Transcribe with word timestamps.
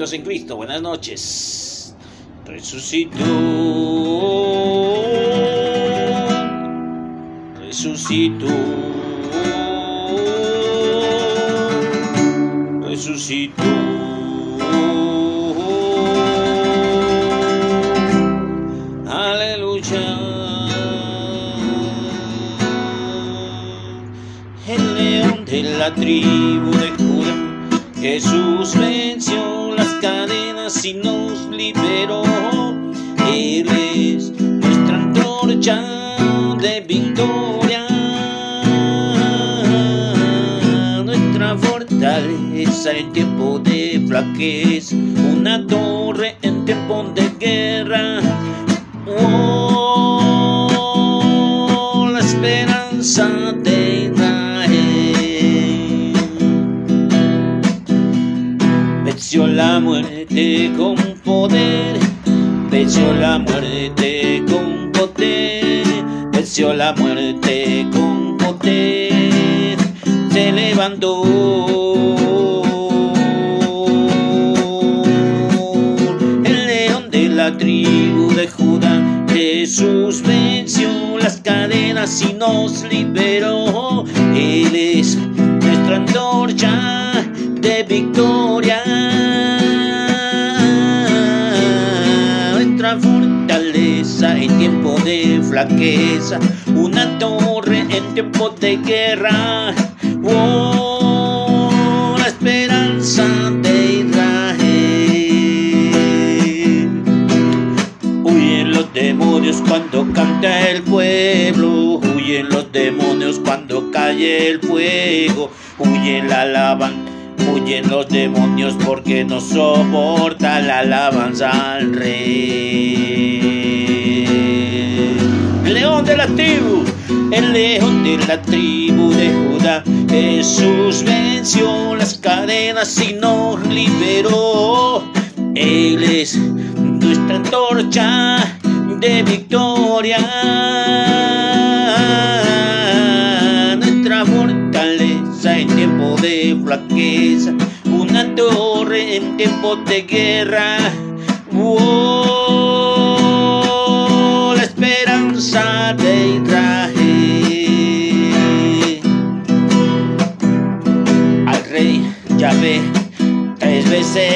en 0.00 0.22
Cristo, 0.22 0.56
buenas 0.56 0.82
noches. 0.82 1.94
Resucitó. 2.44 3.16
Resucitó. 7.60 8.46
Resucitó. 12.82 13.62
Aleluya. 19.08 20.18
El 24.66 24.94
león 24.94 25.44
de 25.44 25.62
la 25.78 25.94
tribu 25.94 26.70
de 26.72 26.90
Judá 26.98 27.44
Jesús 28.04 28.76
venció 28.76 29.23
cadenas 30.04 30.84
y 30.84 30.92
nos 30.92 31.46
liberó. 31.46 32.22
Él 33.26 33.66
es 33.96 34.30
nuestra 34.38 34.96
antorcha 34.96 35.80
de 36.60 36.82
victoria, 36.82 37.86
nuestra 41.06 41.56
fortaleza 41.56 42.92
en 42.92 43.12
tiempo 43.14 43.58
de 43.60 44.04
flaqueza, 44.06 44.94
una 44.94 45.66
torre 45.66 46.36
en 46.42 46.66
tiempo 46.66 47.10
de 47.14 47.30
guerra. 47.40 48.20
Oh, 49.06 50.68
la 52.12 52.20
esperanza 52.20 53.26
de 53.62 54.03
venció 59.34 59.52
la 59.52 59.80
muerte 59.80 60.72
con 60.76 60.94
poder, 61.24 61.98
venció 62.70 63.12
la 63.14 63.40
muerte 63.40 64.44
con 64.48 64.92
poder, 64.92 65.84
venció 66.30 66.72
la 66.72 66.94
muerte 66.94 67.84
con 67.92 68.38
poder, 68.38 69.76
se 70.30 70.52
levantó. 70.52 71.24
El 76.44 76.66
león 76.66 77.10
de 77.10 77.28
la 77.28 77.58
tribu 77.58 78.32
de 78.34 78.46
Judá, 78.46 79.02
Jesús 79.32 80.22
venció 80.22 80.88
las 81.18 81.40
cadenas 81.40 82.22
y 82.22 82.34
nos 82.34 82.84
liberó. 82.84 84.04
Él 84.32 84.76
es 84.76 85.16
nuestra 85.16 85.96
antorcha 85.96 87.12
de 87.60 87.82
victoria. 87.82 88.33
De 95.04 95.40
flaqueza, 95.48 96.38
una 96.74 97.18
torre 97.18 97.80
en 97.90 98.14
tiempo 98.14 98.48
de 98.50 98.76
guerra. 98.78 99.74
Oh, 100.24 102.16
la 102.18 102.26
esperanza 102.26 103.24
de 103.62 104.04
Israel. 104.06 104.62
Huyen 108.24 108.72
los 108.72 108.92
demonios 108.94 109.62
cuando 109.68 110.10
canta 110.12 110.70
el 110.70 110.82
pueblo, 110.82 112.00
huyen 112.16 112.48
los 112.48 112.72
demonios 112.72 113.38
cuando 113.44 113.90
cae 113.90 114.48
el 114.50 114.60
fuego, 114.60 115.50
huyen 115.78 116.28
la 116.28 116.42
alabanza 116.42 117.14
Huyen 117.52 117.88
los 117.88 118.08
demonios 118.08 118.74
porque 118.84 119.24
no 119.24 119.40
soporta 119.40 120.60
la 120.60 120.80
alabanza 120.80 121.76
al 121.76 121.94
rey. 121.94 123.43
León 125.84 126.04
de 126.06 126.16
la 126.16 126.26
tribu, 126.28 126.82
el 127.30 127.52
león 127.52 128.04
de 128.04 128.16
la 128.26 128.40
tribu 128.40 129.12
de 129.12 129.28
Judá. 129.30 129.84
Jesús 130.08 131.04
venció 131.04 131.94
las 131.94 132.14
cadenas 132.14 132.98
y 133.02 133.12
nos 133.12 133.60
liberó. 133.66 135.04
Él 135.54 136.02
es 136.02 136.38
nuestra 136.38 137.36
antorcha 137.36 138.38
de 138.98 139.22
victoria. 139.24 140.20
Nuestra 143.76 144.24
fortaleza 144.24 145.58
en 145.58 145.68
tiempo 145.76 146.16
de 146.22 146.58
flaqueza, 146.64 147.52
una 147.84 148.34
torre 148.34 149.16
en 149.16 149.36
tiempo 149.36 149.76
de 149.76 150.00
guerra. 150.00 150.78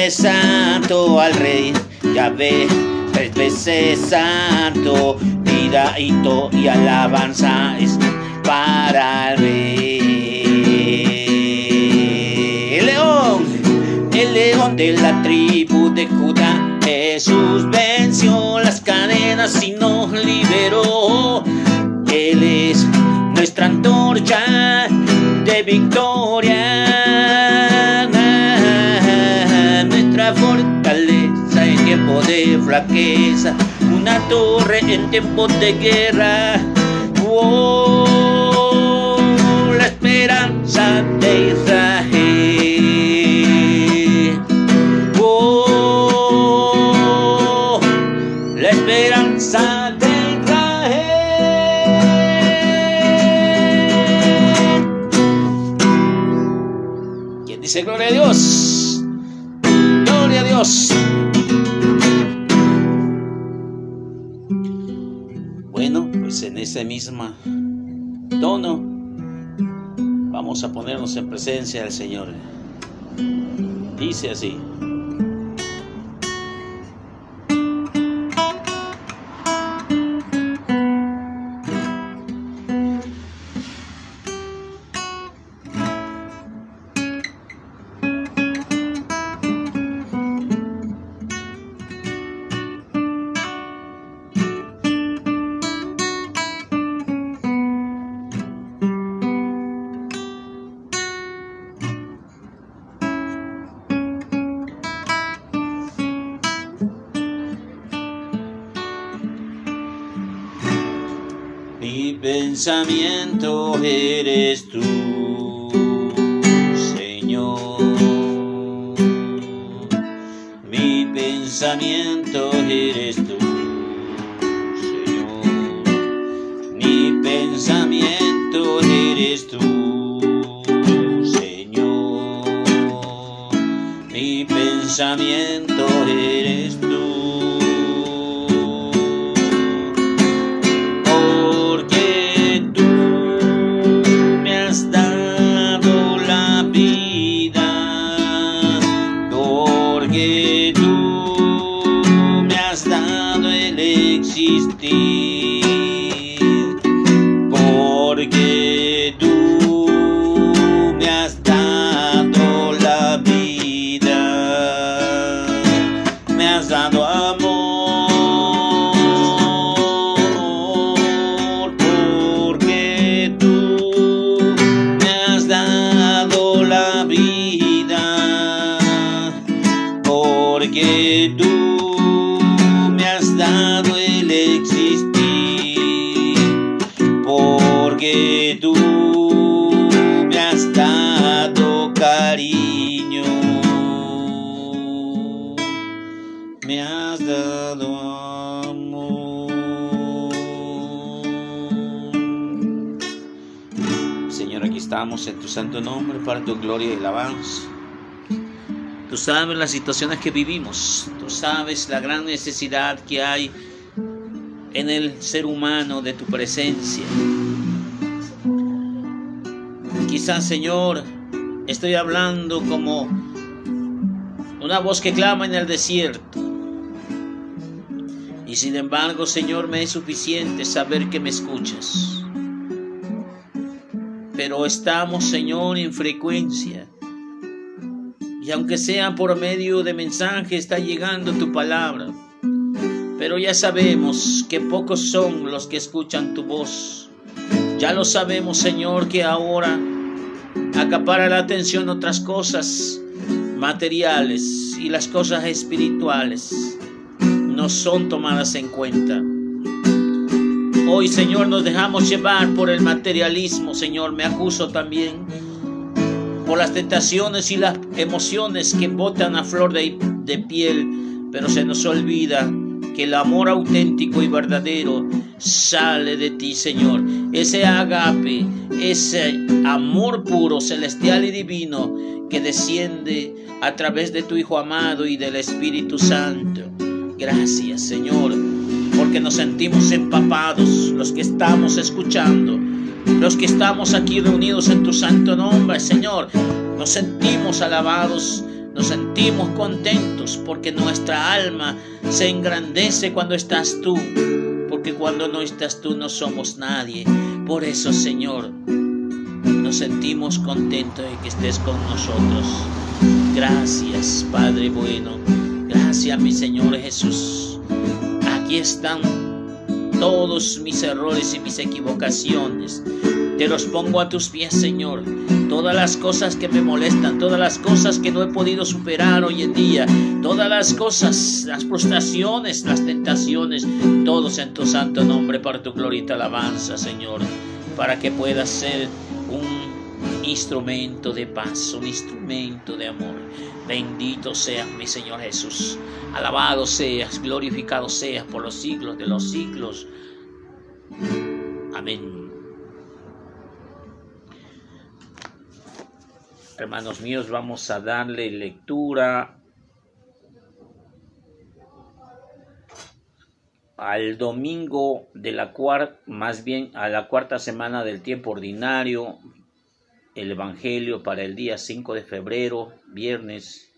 Santo 0.09 1.21
al 1.21 1.33
rey 1.35 1.71
Yahvé, 2.13 2.67
tres 3.13 3.33
veces 3.33 3.97
santo, 4.09 5.17
vida 5.43 5.97
y 5.97 6.11
to 6.21 6.49
y 6.51 6.67
alabanza 6.67 7.77
es 7.79 7.97
para 8.43 9.33
el 9.33 9.39
rey. 9.39 9.99
El 12.77 12.87
león, 12.87 13.45
el 14.11 14.33
león 14.33 14.75
de 14.75 14.97
la 14.97 15.21
tribu 15.23 15.93
de 15.93 16.07
Judá, 16.07 16.77
Jesús 16.83 17.69
venció 17.69 18.59
las 18.59 18.81
cadenas 18.81 19.63
y 19.63 19.71
nos 19.71 20.11
liberó. 20.11 21.45
Él 22.11 22.43
es 22.43 22.85
nuestra 23.33 23.67
antorcha 23.67 24.87
de 25.45 25.63
victoria, 25.63 26.98
de 32.29 32.59
flaqueza, 32.63 33.55
una 33.91 34.19
torre 34.29 34.79
en 34.81 35.09
tiempo 35.09 35.47
de 35.47 35.73
guerra. 35.73 36.61
Oh, 37.27 39.17
la 39.75 39.87
esperanza 39.87 41.01
de 41.19 41.53
Israel. 41.53 42.09
Oh, 45.19 45.79
la 48.57 48.69
esperanza 48.69 49.91
de 49.99 50.07
Israel. 50.39 51.03
¿Quién 57.47 57.59
dice 57.61 57.81
gloria 57.81 58.07
a 58.07 58.11
Dios? 58.11 59.03
Gloria 60.05 60.41
a 60.41 60.43
Dios. 60.43 60.93
Ese 66.61 66.83
mismo 66.83 67.29
tono 68.41 68.79
vamos 70.31 70.63
a 70.63 70.71
ponernos 70.71 71.15
en 71.15 71.29
presencia 71.29 71.83
del 71.83 71.91
Señor. 71.91 72.33
Dice 73.97 74.31
así. 74.31 74.57
Pensamiento 112.59 113.79
eres 113.81 114.67
tú, 114.67 114.81
Señor. 116.93 117.79
Mi 120.69 121.05
pensamiento 121.05 122.18
santo 205.49 205.81
nombre 205.81 206.19
para 206.19 206.45
tu 206.45 206.55
gloria 206.59 206.93
y 206.93 206.97
alabanza. 206.97 207.63
Tú 209.09 209.17
sabes 209.17 209.57
las 209.57 209.71
situaciones 209.71 210.19
que 210.19 210.29
vivimos, 210.29 211.07
tú 211.19 211.29
sabes 211.29 211.89
la 211.89 211.99
gran 211.99 212.25
necesidad 212.25 212.99
que 212.99 213.23
hay 213.23 213.51
en 214.73 214.89
el 214.89 215.19
ser 215.21 215.47
humano 215.47 216.03
de 216.03 216.13
tu 216.13 216.25
presencia. 216.25 217.03
Quizás, 220.07 220.47
Señor, 220.47 221.03
estoy 221.65 221.95
hablando 221.95 222.61
como 222.61 223.09
una 224.61 224.79
voz 224.79 225.01
que 225.01 225.13
clama 225.13 225.45
en 225.45 225.55
el 225.55 225.65
desierto. 225.65 226.39
Y 228.45 228.55
sin 228.55 228.75
embargo, 228.75 229.25
Señor, 229.25 229.67
me 229.67 229.81
es 229.81 229.89
suficiente 229.89 230.65
saber 230.65 231.09
que 231.09 231.19
me 231.19 231.29
escuchas. 231.29 232.23
Pero 234.39 234.65
estamos, 234.65 235.25
Señor, 235.25 235.77
en 235.77 235.91
frecuencia. 235.91 236.87
Y 238.41 238.51
aunque 238.51 238.77
sea 238.77 239.13
por 239.13 239.35
medio 239.35 239.83
de 239.83 239.93
mensaje, 239.93 240.55
está 240.55 240.79
llegando 240.79 241.33
tu 241.33 241.51
palabra. 241.51 242.07
Pero 243.17 243.37
ya 243.37 243.53
sabemos 243.53 244.45
que 244.47 244.61
pocos 244.61 245.11
son 245.11 245.51
los 245.51 245.67
que 245.67 245.75
escuchan 245.75 246.33
tu 246.35 246.45
voz. 246.45 247.09
Ya 247.79 247.91
lo 247.91 248.05
sabemos, 248.05 248.59
Señor, 248.59 249.09
que 249.09 249.25
ahora 249.25 249.77
acapara 250.73 251.27
la 251.27 251.39
atención 251.39 251.89
otras 251.89 252.21
cosas 252.21 253.01
materiales 253.57 254.77
y 254.79 254.87
las 254.87 255.09
cosas 255.09 255.43
espirituales 255.43 256.77
no 257.19 257.67
son 257.67 258.07
tomadas 258.07 258.55
en 258.55 258.69
cuenta. 258.69 259.21
Hoy, 260.91 261.07
Señor, 261.07 261.47
nos 261.47 261.63
dejamos 261.63 262.09
llevar 262.09 262.55
por 262.55 262.67
el 262.71 262.81
materialismo, 262.81 263.75
Señor. 263.75 264.11
Me 264.11 264.23
acuso 264.23 264.69
también 264.69 265.27
por 266.47 266.57
las 266.57 266.73
tentaciones 266.73 267.51
y 267.51 267.57
las 267.57 267.77
emociones 267.95 268.73
que 268.73 268.87
botan 268.87 269.35
a 269.35 269.43
flor 269.43 269.71
de, 269.71 269.99
piel, 270.49 271.29
pero 271.31 271.47
se 271.47 271.63
nos 271.63 271.85
olvida 271.85 272.51
que 272.95 273.03
el 273.03 273.13
amor 273.13 273.49
auténtico 273.49 274.23
y 274.23 274.27
verdadero 274.27 275.07
sale 275.37 276.17
de 276.17 276.31
ti, 276.31 276.55
Señor. 276.55 277.03
Ese 277.33 277.65
agape, 277.65 278.47
ese 278.81 279.45
amor 279.65 280.23
puro, 280.23 280.59
celestial 280.59 281.23
y 281.23 281.29
divino 281.29 282.27
que 282.31 282.41
desciende 282.41 283.35
a 283.61 283.75
través 283.75 284.11
de 284.11 284.23
tu 284.23 284.35
Hijo 284.35 284.57
amado 284.57 285.05
y 285.05 285.17
del 285.17 285.35
Espíritu 285.35 285.99
Santo. 285.99 286.63
Gracias, 287.19 287.83
Señor, 287.83 288.33
porque 289.09 289.21
nos 289.21 289.37
sentimos 289.37 289.91
empapados, 289.91 290.69
los 290.91 291.11
que 291.11 291.21
estamos 291.21 291.77
escuchando, 291.77 292.59
los 293.19 293.35
que 293.35 293.45
estamos 293.45 293.95
aquí 293.95 294.21
reunidos 294.21 294.69
en 294.69 294.83
tu 294.83 294.93
santo 294.93 295.35
nombre, 295.35 295.79
Señor. 295.79 296.27
Nos 296.77 296.91
sentimos 296.91 297.63
alabados 297.63 298.43
nos 298.75 298.85
sentimos 298.85 299.49
contentos 299.57 300.39
porque 300.45 300.71
nuestra 300.71 301.33
alma 301.33 301.75
se 302.11 302.29
engrandece 302.29 303.11
cuando 303.11 303.33
estás 303.33 303.81
tú, 303.81 303.97
porque 304.69 304.93
cuando 304.93 305.27
no 305.27 305.41
estás 305.41 305.81
tú 305.81 305.97
no 305.97 306.07
somos 306.07 306.59
nadie. 306.59 307.03
Por 307.47 307.63
eso, 307.63 307.91
Señor, 307.91 308.51
nos 308.67 309.77
sentimos 309.77 310.37
contentos 310.37 311.03
de 311.03 311.17
que 311.23 311.29
estés 311.29 311.57
con 311.57 311.81
nosotros. 311.89 312.45
Gracias, 313.33 314.23
Padre 314.31 314.69
bueno. 314.69 315.17
Gracias, 315.67 316.19
mi 316.19 316.31
Señor 316.31 316.77
Jesús. 316.77 317.59
Aquí 318.49 318.57
están 318.57 319.01
todos 319.99 320.57
mis 320.61 320.81
errores 320.81 321.35
y 321.35 321.39
mis 321.39 321.59
equivocaciones. 321.59 322.83
Te 323.37 323.47
los 323.47 323.65
pongo 323.65 324.01
a 324.01 324.09
tus 324.09 324.29
pies, 324.29 324.55
Señor. 324.55 325.03
Todas 325.47 325.75
las 325.75 325.95
cosas 325.95 326.35
que 326.35 326.47
me 326.49 326.59
molestan, 326.59 327.19
todas 327.19 327.39
las 327.39 327.59
cosas 327.59 327.99
que 327.99 328.09
no 328.09 328.23
he 328.23 328.33
podido 328.33 328.65
superar 328.65 329.23
hoy 329.23 329.43
en 329.43 329.53
día, 329.53 329.85
todas 330.23 330.49
las 330.49 330.73
cosas, 330.73 331.43
las 331.45 331.63
frustraciones, 331.63 332.65
las 332.65 332.83
tentaciones, 332.83 333.67
todos 334.03 334.39
en 334.39 334.55
tu 334.55 334.65
santo 334.65 335.03
nombre 335.03 335.39
para 335.39 335.61
tu 335.61 335.71
glorita 335.71 336.15
alabanza, 336.15 336.75
Señor, 336.75 337.21
para 337.77 337.99
que 337.99 338.09
puedas 338.09 338.49
ser 338.49 338.87
instrumento 340.29 341.11
de 341.11 341.27
paz, 341.27 341.73
un 341.73 341.85
instrumento 341.85 342.77
de 342.77 342.87
amor. 342.87 343.15
Bendito 343.67 344.33
seas, 344.33 344.67
mi 344.67 344.87
Señor 344.87 345.19
Jesús. 345.19 345.77
Alabado 346.13 346.65
seas, 346.65 347.21
glorificado 347.21 347.89
seas 347.89 348.25
por 348.25 348.41
los 348.41 348.55
siglos 348.55 348.97
de 348.97 349.07
los 349.07 349.31
siglos. 349.31 349.87
Amén. 351.75 352.31
Hermanos 356.57 357.01
míos, 357.01 357.29
vamos 357.29 357.69
a 357.71 357.79
darle 357.79 358.29
lectura 358.31 359.39
al 363.77 364.17
domingo 364.17 365.07
de 365.13 365.31
la 365.31 365.53
cuarta, 365.53 365.99
más 366.05 366.43
bien 366.43 366.71
a 366.75 366.89
la 366.89 367.07
cuarta 367.07 367.39
semana 367.39 367.85
del 367.85 368.01
tiempo 368.01 368.31
ordinario, 368.31 369.19
el 370.15 370.31
Evangelio 370.31 371.03
para 371.03 371.23
el 371.23 371.35
día 371.35 371.57
5 371.57 371.93
de 371.93 372.03
febrero, 372.03 372.73
viernes. 372.87 373.71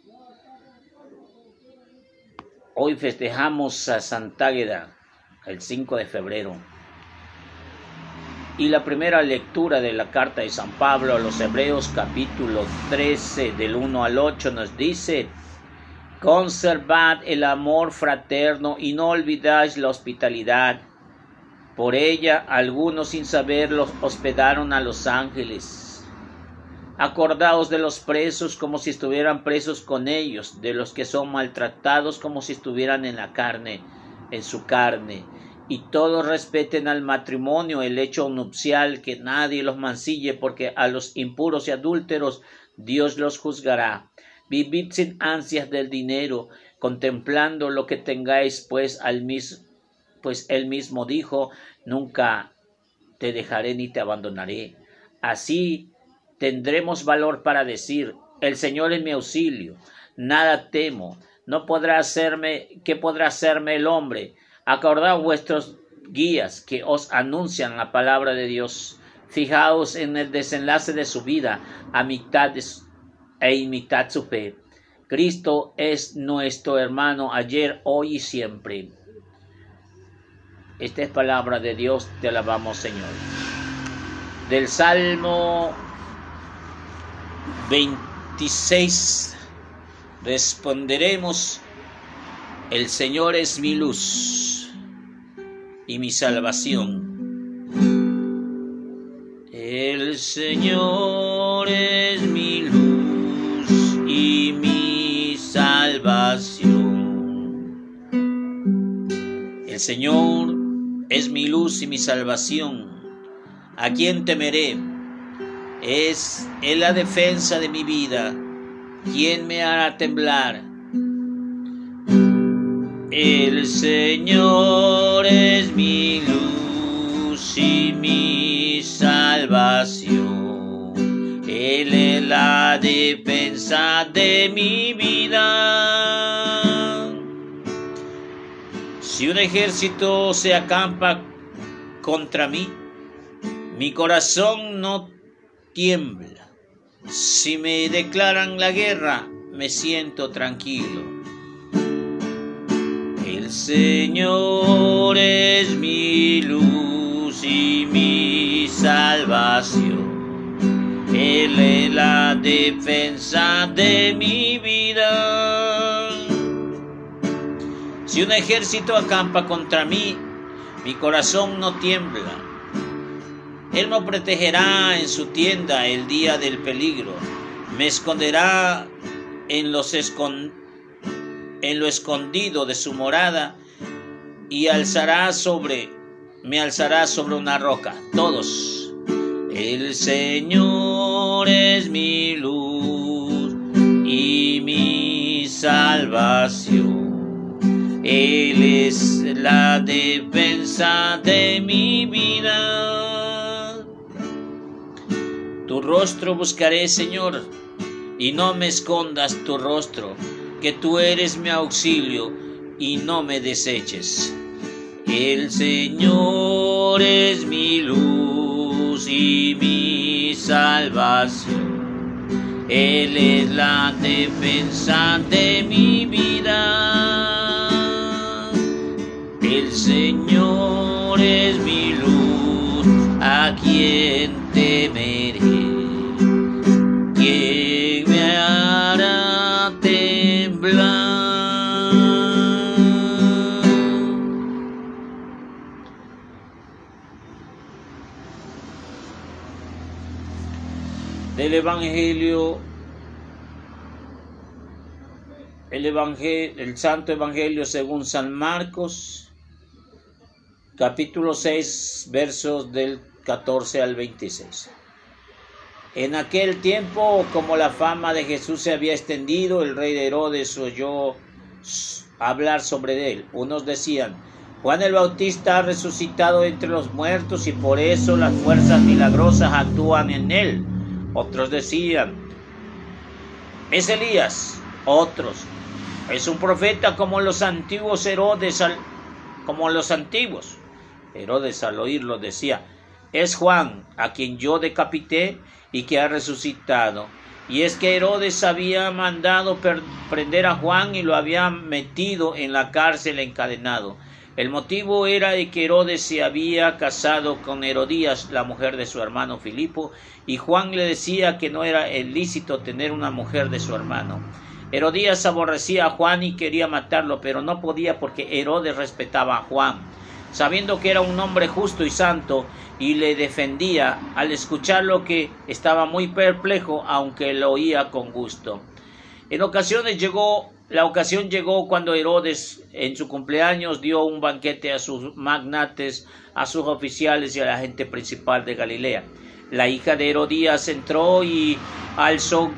Hoy 2.73 2.95
festejamos 2.95 3.89
a 3.89 4.00
Santa 4.00 4.47
Águeda, 4.47 4.95
el 5.45 5.61
5 5.61 5.97
de 5.97 6.05
febrero. 6.05 6.55
Y 8.57 8.69
la 8.69 8.83
primera 8.83 9.21
lectura 9.21 9.81
de 9.81 9.93
la 9.93 10.09
carta 10.11 10.41
de 10.41 10.50
San 10.50 10.71
Pablo 10.71 11.15
a 11.15 11.19
los 11.19 11.39
Hebreos 11.39 11.89
capítulo 11.93 12.65
13 12.89 13.53
del 13.53 13.75
1 13.75 14.03
al 14.03 14.17
8 14.17 14.51
nos 14.51 14.77
dice, 14.77 15.27
Conservad 16.21 17.23
el 17.25 17.43
amor 17.43 17.91
fraterno 17.91 18.75
y 18.77 18.93
no 18.93 19.09
olvidáis 19.09 19.77
la 19.77 19.89
hospitalidad. 19.89 20.81
Por 21.75 21.95
ella 21.95 22.45
algunos 22.47 23.09
sin 23.09 23.25
saberlo 23.25 23.88
hospedaron 24.01 24.71
a 24.71 24.81
los 24.81 25.07
ángeles. 25.07 25.90
Acordaos 27.03 27.72
de 27.72 27.79
los 27.79 28.00
presos 28.00 28.55
como 28.55 28.77
si 28.77 28.91
estuvieran 28.91 29.43
presos 29.43 29.81
con 29.81 30.08
ellos, 30.08 30.62
de 30.62 30.75
los 30.75 30.93
que 30.93 31.03
son 31.03 31.31
maltratados 31.31 32.20
como 32.20 32.43
si 32.43 32.53
estuvieran 32.53 33.05
en 33.05 33.15
la 33.15 33.34
carne, 33.34 33.81
en 34.29 34.43
su 34.43 34.67
carne 34.67 35.25
y 35.67 35.79
todos 35.89 36.27
respeten 36.27 36.88
al 36.88 37.01
matrimonio, 37.01 37.81
el 37.81 37.98
hecho 37.98 38.29
nupcial, 38.29 39.01
que 39.01 39.15
nadie 39.15 39.63
los 39.63 39.77
mancille, 39.77 40.36
porque 40.36 40.74
a 40.75 40.89
los 40.89 41.17
impuros 41.17 41.67
y 41.67 41.72
adúlteros 41.72 42.43
Dios 42.77 43.17
los 43.17 43.39
juzgará. 43.39 44.12
Vivid 44.48 44.91
sin 44.91 45.17
ansias 45.20 45.72
del 45.72 45.89
dinero, 45.89 46.50
contemplando 46.77 47.72
lo 47.72 47.88
que 47.88 47.98
tengáis, 47.98 48.67
pues 48.70 49.01
al 49.01 49.24
mismo, 49.24 49.65
pues 50.22 50.46
él 50.50 50.67
mismo 50.67 51.08
dijo, 51.08 51.50
nunca 51.84 52.51
te 53.17 53.34
dejaré 53.34 53.74
ni 53.74 53.88
te 53.88 54.01
abandonaré. 54.01 54.75
Así 55.22 55.89
tendremos 56.41 57.05
valor 57.05 57.43
para 57.43 57.63
decir, 57.63 58.15
el 58.41 58.57
Señor 58.57 58.91
es 58.91 59.03
mi 59.03 59.12
auxilio 59.12 59.77
nada 60.15 60.69
temo. 60.69 61.17
No 61.45 61.65
podrá 61.65 62.00
hacerme, 62.00 62.81
¿qué 62.83 62.95
podrá 62.95 63.27
hacerme 63.27 63.75
el 63.75 63.88
hombre? 63.88 64.36
Acordad 64.65 65.19
vuestros 65.19 65.77
guías 66.10 66.62
que 66.62 66.83
os 66.83 67.12
anuncian 67.12 67.77
la 67.77 67.91
palabra 67.91 68.33
de 68.33 68.45
Dios. 68.45 69.00
Fijaos 69.27 69.95
en 69.95 70.17
el 70.17 70.31
desenlace 70.31 70.93
de 70.93 71.05
su 71.05 71.24
vida, 71.24 71.60
a 71.93 72.03
mitad 72.03 72.53
e 73.39 73.55
imitad 73.55 74.10
su 74.10 74.25
fe. 74.25 74.55
Cristo 75.07 75.74
es 75.77 76.15
nuestro 76.15 76.77
hermano 76.77 77.33
ayer, 77.33 77.81
hoy 77.83 78.15
y 78.15 78.19
siempre. 78.19 78.89
Esta 80.79 81.03
es 81.03 81.10
palabra 81.10 81.60
de 81.60 81.75
Dios, 81.75 82.10
te 82.21 82.29
alabamos 82.29 82.77
Señor. 82.77 83.10
Del 84.50 84.67
Salmo 84.67 85.74
26 87.69 89.36
responderemos, 90.24 91.62
el 92.69 92.89
Señor 92.89 93.36
es 93.36 93.60
mi 93.60 93.75
luz 93.75 94.69
y 95.88 96.00
mi 96.00 96.12
salvación. 96.12 97.10
El 99.51 100.17
Señor 100.17 101.69
es 101.69 102.21
mi 102.24 102.62
luz 102.62 103.98
y 104.07 104.53
mi 104.53 105.38
salvación. 105.38 106.81
El 109.67 109.79
Señor 109.79 110.55
es 111.10 111.29
mi 111.29 111.48
luz 111.48 111.81
y 111.81 111.88
mi 111.88 111.98
salvación. 111.98 112.89
¿A 113.77 113.91
quién 113.93 114.25
temeré? 114.25 114.90
Es 115.81 116.47
en 116.61 116.79
la 116.79 116.93
defensa 116.93 117.59
de 117.59 117.67
mi 117.67 117.83
vida. 117.83 118.35
¿Quién 119.11 119.47
me 119.47 119.63
hará 119.63 119.97
temblar? 119.97 120.61
El 123.09 123.65
Señor 123.65 125.25
es 125.25 125.75
mi 125.75 126.21
luz 126.21 127.57
y 127.57 127.93
mi 127.93 128.83
salvación. 128.83 130.21
Él 131.47 131.91
es 131.93 132.21
la 132.27 132.77
defensa 132.79 134.07
de 134.13 134.51
mi 134.53 134.93
vida. 134.93 135.81
Si 139.01 139.29
un 139.29 139.39
ejército 139.39 140.31
se 140.35 140.53
acampa 140.53 141.21
contra 142.03 142.47
mí, 142.47 142.69
mi 143.79 143.91
corazón 143.93 144.79
no 144.79 145.09
tiembla. 145.73 146.49
Si 147.07 147.57
me 147.57 147.89
declaran 147.89 148.59
la 148.59 148.71
guerra, 148.71 149.27
me 149.51 149.69
siento 149.69 150.29
tranquilo. 150.29 151.21
El 153.25 153.49
Señor 153.49 155.17
es 155.17 155.71
mi 155.75 156.41
luz 156.41 157.43
y 157.43 157.87
mi 157.91 158.67
salvación. 158.69 160.11
Él 161.13 161.59
es 161.59 161.93
la 161.93 162.35
defensa 162.35 163.67
de 163.67 164.13
mi 164.17 164.59
vida. 164.59 166.09
Si 168.05 168.21
un 168.21 168.31
ejército 168.31 168.95
acampa 168.95 169.45
contra 169.45 169.85
mí, 169.85 170.17
mi 170.83 170.93
corazón 170.95 171.59
no 171.59 171.75
tiembla 171.79 172.50
él 173.73 173.87
me 173.87 174.01
protegerá 174.01 174.99
en 174.99 175.07
su 175.07 175.27
tienda 175.27 175.87
el 175.87 176.07
día 176.07 176.37
del 176.37 176.57
peligro. 176.57 177.13
Me 177.77 177.87
esconderá 177.87 178.85
en, 179.47 179.67
en 181.61 181.79
lo 181.79 181.87
escondido 181.87 182.65
de 182.65 182.75
su 182.75 182.93
morada 182.93 183.55
y 184.49 184.67
alzará 184.67 185.31
sobre, 185.31 185.89
me 186.43 186.59
alzará 186.59 187.07
sobre 187.07 187.35
una 187.35 187.57
roca. 187.57 187.95
Todos. 188.13 188.93
El 189.53 189.95
Señor 189.95 191.47
es 191.47 191.89
mi 191.89 192.35
luz 192.35 193.53
y 194.05 194.59
mi 194.63 195.47
salvación. 195.47 196.91
Él 198.03 198.61
es 198.61 199.21
la 199.35 199.79
defensa 199.79 201.21
de 201.23 201.61
mi 201.61 202.05
vida. 202.05 203.00
Rostro 205.81 206.35
buscaré, 206.35 206.88
Señor, 206.88 207.43
y 208.19 208.33
no 208.33 208.53
me 208.53 208.67
escondas 208.67 209.35
tu 209.45 209.57
rostro, 209.57 210.15
que 210.61 210.73
tú 210.73 211.00
eres 211.00 211.38
mi 211.38 211.50
auxilio 211.50 212.31
y 212.77 212.97
no 212.97 213.23
me 213.23 213.41
deseches. 213.41 214.31
El 215.07 215.50
Señor 215.50 217.01
es 217.01 217.45
mi 217.45 217.81
luz 217.81 219.07
y 219.07 219.57
mi 219.59 220.35
salvación. 220.35 221.71
Él 222.69 223.17
es 223.17 223.50
la 223.50 223.91
defensa 224.01 225.19
de 225.31 225.65
mi 225.67 226.05
vida. 226.05 226.91
El 229.41 229.71
Señor 229.71 231.19
es 231.19 231.57
mi 231.57 231.93
luz, 231.95 232.85
a 233.19 233.55
quien 233.61 234.40
del 251.35 251.53
Evangelio, 251.53 252.59
el 255.69 255.85
Evangelio, 255.85 256.61
el 256.61 256.77
Santo 256.77 257.13
Evangelio 257.13 257.65
según 257.65 258.05
San 258.05 258.33
Marcos, 258.33 259.31
capítulo 260.75 261.33
6, 261.33 262.09
versos 262.11 262.71
del 262.71 263.00
14 263.23 263.81
al 263.81 263.95
26. 263.95 264.69
En 265.95 266.15
aquel 266.15 266.59
tiempo, 266.61 267.25
como 267.33 267.55
la 267.55 267.69
fama 267.69 268.13
de 268.13 268.25
Jesús 268.25 268.61
se 268.61 268.73
había 268.73 268.93
extendido, 268.93 269.61
el 269.63 269.75
rey 269.75 269.93
de 269.93 270.07
Herodes 270.07 270.57
oyó 270.57 271.15
hablar 272.19 272.61
sobre 272.61 273.11
él. 273.11 273.25
Unos 273.33 273.65
decían, 273.65 274.15
Juan 274.61 274.81
el 274.81 274.93
Bautista 274.93 275.57
ha 275.57 275.61
resucitado 275.61 276.43
entre 276.43 276.69
los 276.69 276.93
muertos 276.93 277.47
y 277.47 277.51
por 277.53 277.79
eso 277.79 278.15
las 278.17 278.33
fuerzas 278.33 278.81
milagrosas 278.81 279.51
actúan 279.53 280.09
en 280.09 280.31
él. 280.31 280.65
Otros 281.13 281.49
decían, 281.49 282.25
es 283.69 283.89
Elías. 283.89 284.67
Otros, 284.83 285.53
es 286.07 286.27
un 286.27 286.39
profeta 286.39 286.95
como 286.95 287.21
los 287.21 287.41
antiguos 287.43 288.05
Herodes, 288.05 288.63
como 289.43 289.69
los 289.69 289.91
antiguos. 289.91 290.63
Herodes 291.13 291.63
al 291.63 291.79
oírlo 291.79 292.17
decía, 292.17 292.65
es 293.11 293.35
Juan, 293.35 293.87
a 293.97 294.13
quien 294.13 294.37
yo 294.37 294.59
decapité 294.59 295.43
y 295.71 295.83
que 295.83 295.99
ha 295.99 296.07
resucitado. 296.07 297.15
Y 297.47 297.61
es 297.63 297.77
que 297.77 297.95
Herodes 297.95 298.43
había 298.43 298.89
mandado 298.91 299.61
prender 300.07 300.45
a 300.47 300.55
Juan 300.55 300.95
y 300.95 301.03
lo 301.03 301.15
había 301.15 301.49
metido 301.49 302.35
en 302.35 302.53
la 302.53 302.71
cárcel 302.71 303.19
encadenado. 303.19 303.99
El 304.38 304.50
motivo 304.50 305.07
era 305.07 305.31
de 305.31 305.51
que 305.51 305.65
Herodes 305.65 306.01
se 306.01 306.23
había 306.23 306.77
casado 306.77 307.41
con 307.41 307.65
Herodías, 307.65 308.31
la 308.31 308.45
mujer 308.45 308.77
de 308.77 308.85
su 308.85 309.01
hermano 309.01 309.38
Filipo, 309.39 309.91
y 310.25 310.38
Juan 310.38 310.71
le 310.71 310.85
decía 310.85 311.38
que 311.38 311.50
no 311.50 311.65
era 311.65 311.91
ilícito 311.91 312.59
tener 312.59 312.93
una 312.93 313.11
mujer 313.11 313.50
de 313.50 313.59
su 313.59 313.75
hermano. 313.75 314.21
Herodías 314.71 315.25
aborrecía 315.25 315.88
a 315.88 315.89
Juan 315.89 316.23
y 316.23 316.38
quería 316.38 316.69
matarlo, 316.69 317.19
pero 317.19 317.41
no 317.41 317.59
podía 317.59 318.00
porque 318.00 318.39
Herodes 318.39 318.77
respetaba 318.77 319.35
a 319.35 319.43
Juan. 319.43 319.81
Sabiendo 320.31 320.79
que 320.79 320.91
era 320.91 321.01
un 321.01 321.19
hombre 321.19 321.50
justo 321.50 321.83
y 321.83 321.89
santo 321.89 322.45
y 322.79 322.93
le 322.93 323.15
defendía, 323.15 324.00
al 324.15 324.31
escucharlo 324.31 325.03
que 325.03 325.29
estaba 325.47 325.85
muy 325.85 326.07
perplejo, 326.07 326.85
aunque 326.88 327.33
lo 327.33 327.51
oía 327.51 327.91
con 327.91 328.13
gusto. 328.13 328.61
En 329.29 329.41
ocasiones 329.41 329.97
llegó 329.97 330.53
la 330.71 330.85
ocasión 330.85 331.29
llegó 331.29 331.67
cuando 331.67 331.93
Herodes 331.93 332.63
en 332.71 332.95
su 332.95 333.09
cumpleaños 333.09 333.81
dio 333.81 334.05
un 334.05 334.21
banquete 334.21 334.71
a 334.71 334.79
sus 334.79 335.13
magnates, 335.17 336.07
a 336.33 336.45
sus 336.45 336.65
oficiales 336.65 337.35
y 337.35 337.41
a 337.41 337.45
la 337.45 337.57
gente 337.57 337.85
principal 337.85 338.45
de 338.45 338.55
Galilea. 338.55 339.03
La 339.51 339.67
hija 339.67 339.97
de 339.97 340.09
Herodías 340.09 340.69
entró 340.69 341.25
y 341.25 341.57
alzó 341.97 342.51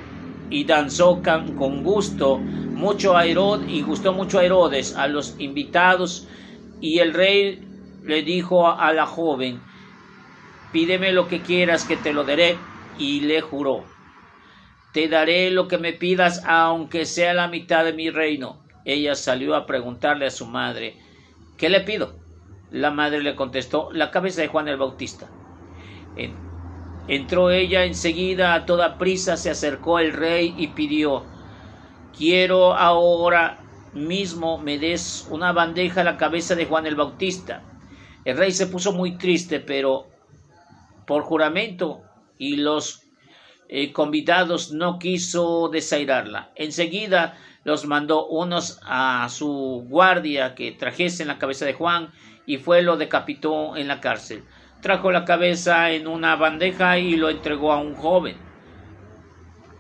y 0.51 0.63
danzó 0.63 1.24
con 1.58 1.84
gusto 1.84 2.39
mucho 2.75 3.17
a 3.17 3.25
Herodes 3.25 3.67
y 3.67 3.82
gustó 3.82 4.13
mucho 4.13 4.38
a 4.38 4.46
Herodes 4.46 4.96
a 4.96 5.08
los 5.08 5.34
invitados 5.39 6.27
y 6.82 7.00
el 7.00 7.15
rey 7.15 7.67
le 8.03 8.22
dijo 8.22 8.70
a 8.70 8.93
la 8.93 9.08
joven 9.08 9.60
pídeme 10.72 11.12
lo 11.13 11.27
que 11.27 11.41
quieras 11.41 11.84
que 11.84 11.98
te 11.98 12.13
lo 12.13 12.24
daré 12.24 12.58
y 13.00 13.22
le 13.22 13.41
juró 13.41 13.93
te 14.94 15.08
daré 15.08 15.50
lo 15.52 15.68
que 15.68 15.80
me 15.80 15.92
pidas, 15.92 16.44
aunque 16.46 17.06
sea 17.06 17.34
la 17.34 17.48
mitad 17.48 17.84
de 17.84 17.94
mi 17.94 18.10
reino. 18.10 18.64
Ella 18.86 19.16
salió 19.16 19.56
a 19.56 19.66
preguntarle 19.66 20.28
a 20.28 20.32
su 20.32 20.46
madre, 20.46 20.96
¿qué 21.58 21.70
le 21.70 21.82
pido? 21.82 22.20
La 22.72 22.92
madre 22.92 23.22
le 23.24 23.36
contestó, 23.36 23.92
la 23.92 24.12
cabeza 24.12 24.42
de 24.42 24.48
Juan 24.48 24.68
el 24.68 24.78
Bautista. 24.78 25.30
Entró 27.08 27.50
ella 27.50 27.86
enseguida 27.86 28.54
a 28.54 28.66
toda 28.66 28.98
prisa, 28.98 29.36
se 29.36 29.50
acercó 29.50 30.00
el 30.00 30.14
rey 30.14 30.54
y 30.58 30.68
pidió, 30.68 31.24
quiero 32.16 32.74
ahora 32.74 33.60
mismo 33.94 34.58
me 34.58 34.78
des 34.80 35.28
una 35.30 35.52
bandeja 35.52 36.02
a 36.02 36.04
la 36.06 36.18
cabeza 36.18 36.56
de 36.56 36.66
Juan 36.66 36.86
el 36.86 36.96
Bautista. 36.96 37.64
El 38.26 38.38
rey 38.38 38.52
se 38.52 38.68
puso 38.68 38.94
muy 38.94 39.18
triste, 39.18 39.60
pero 39.60 40.08
por 41.06 41.24
juramento 41.24 42.02
y 42.38 42.58
los 42.58 43.02
eh, 43.75 43.92
convidados 43.92 44.72
no 44.72 45.00
quiso 45.00 45.68
desairarla. 45.68 46.51
Enseguida 46.56 47.36
los 47.63 47.88
mandó 47.88 48.27
unos 48.27 48.80
a 48.84 49.27
su 49.30 49.84
guardia 49.89 50.53
que 50.53 50.74
trajesen 50.74 51.27
la 51.27 51.39
cabeza 51.39 51.65
de 51.65 51.74
Juan 51.74 52.12
y 52.46 52.58
fue 52.58 52.84
lo 52.84 52.98
decapitó 52.98 53.75
en 53.75 53.88
la 53.88 54.00
cárcel. 54.00 54.44
Trajo 54.82 55.12
la 55.12 55.25
cabeza 55.25 55.89
en 55.89 56.06
una 56.06 56.36
bandeja 56.36 57.00
y 57.00 57.15
lo 57.15 57.32
entregó 57.32 57.72
a 57.72 57.80
un 57.80 57.96
joven, 57.96 58.38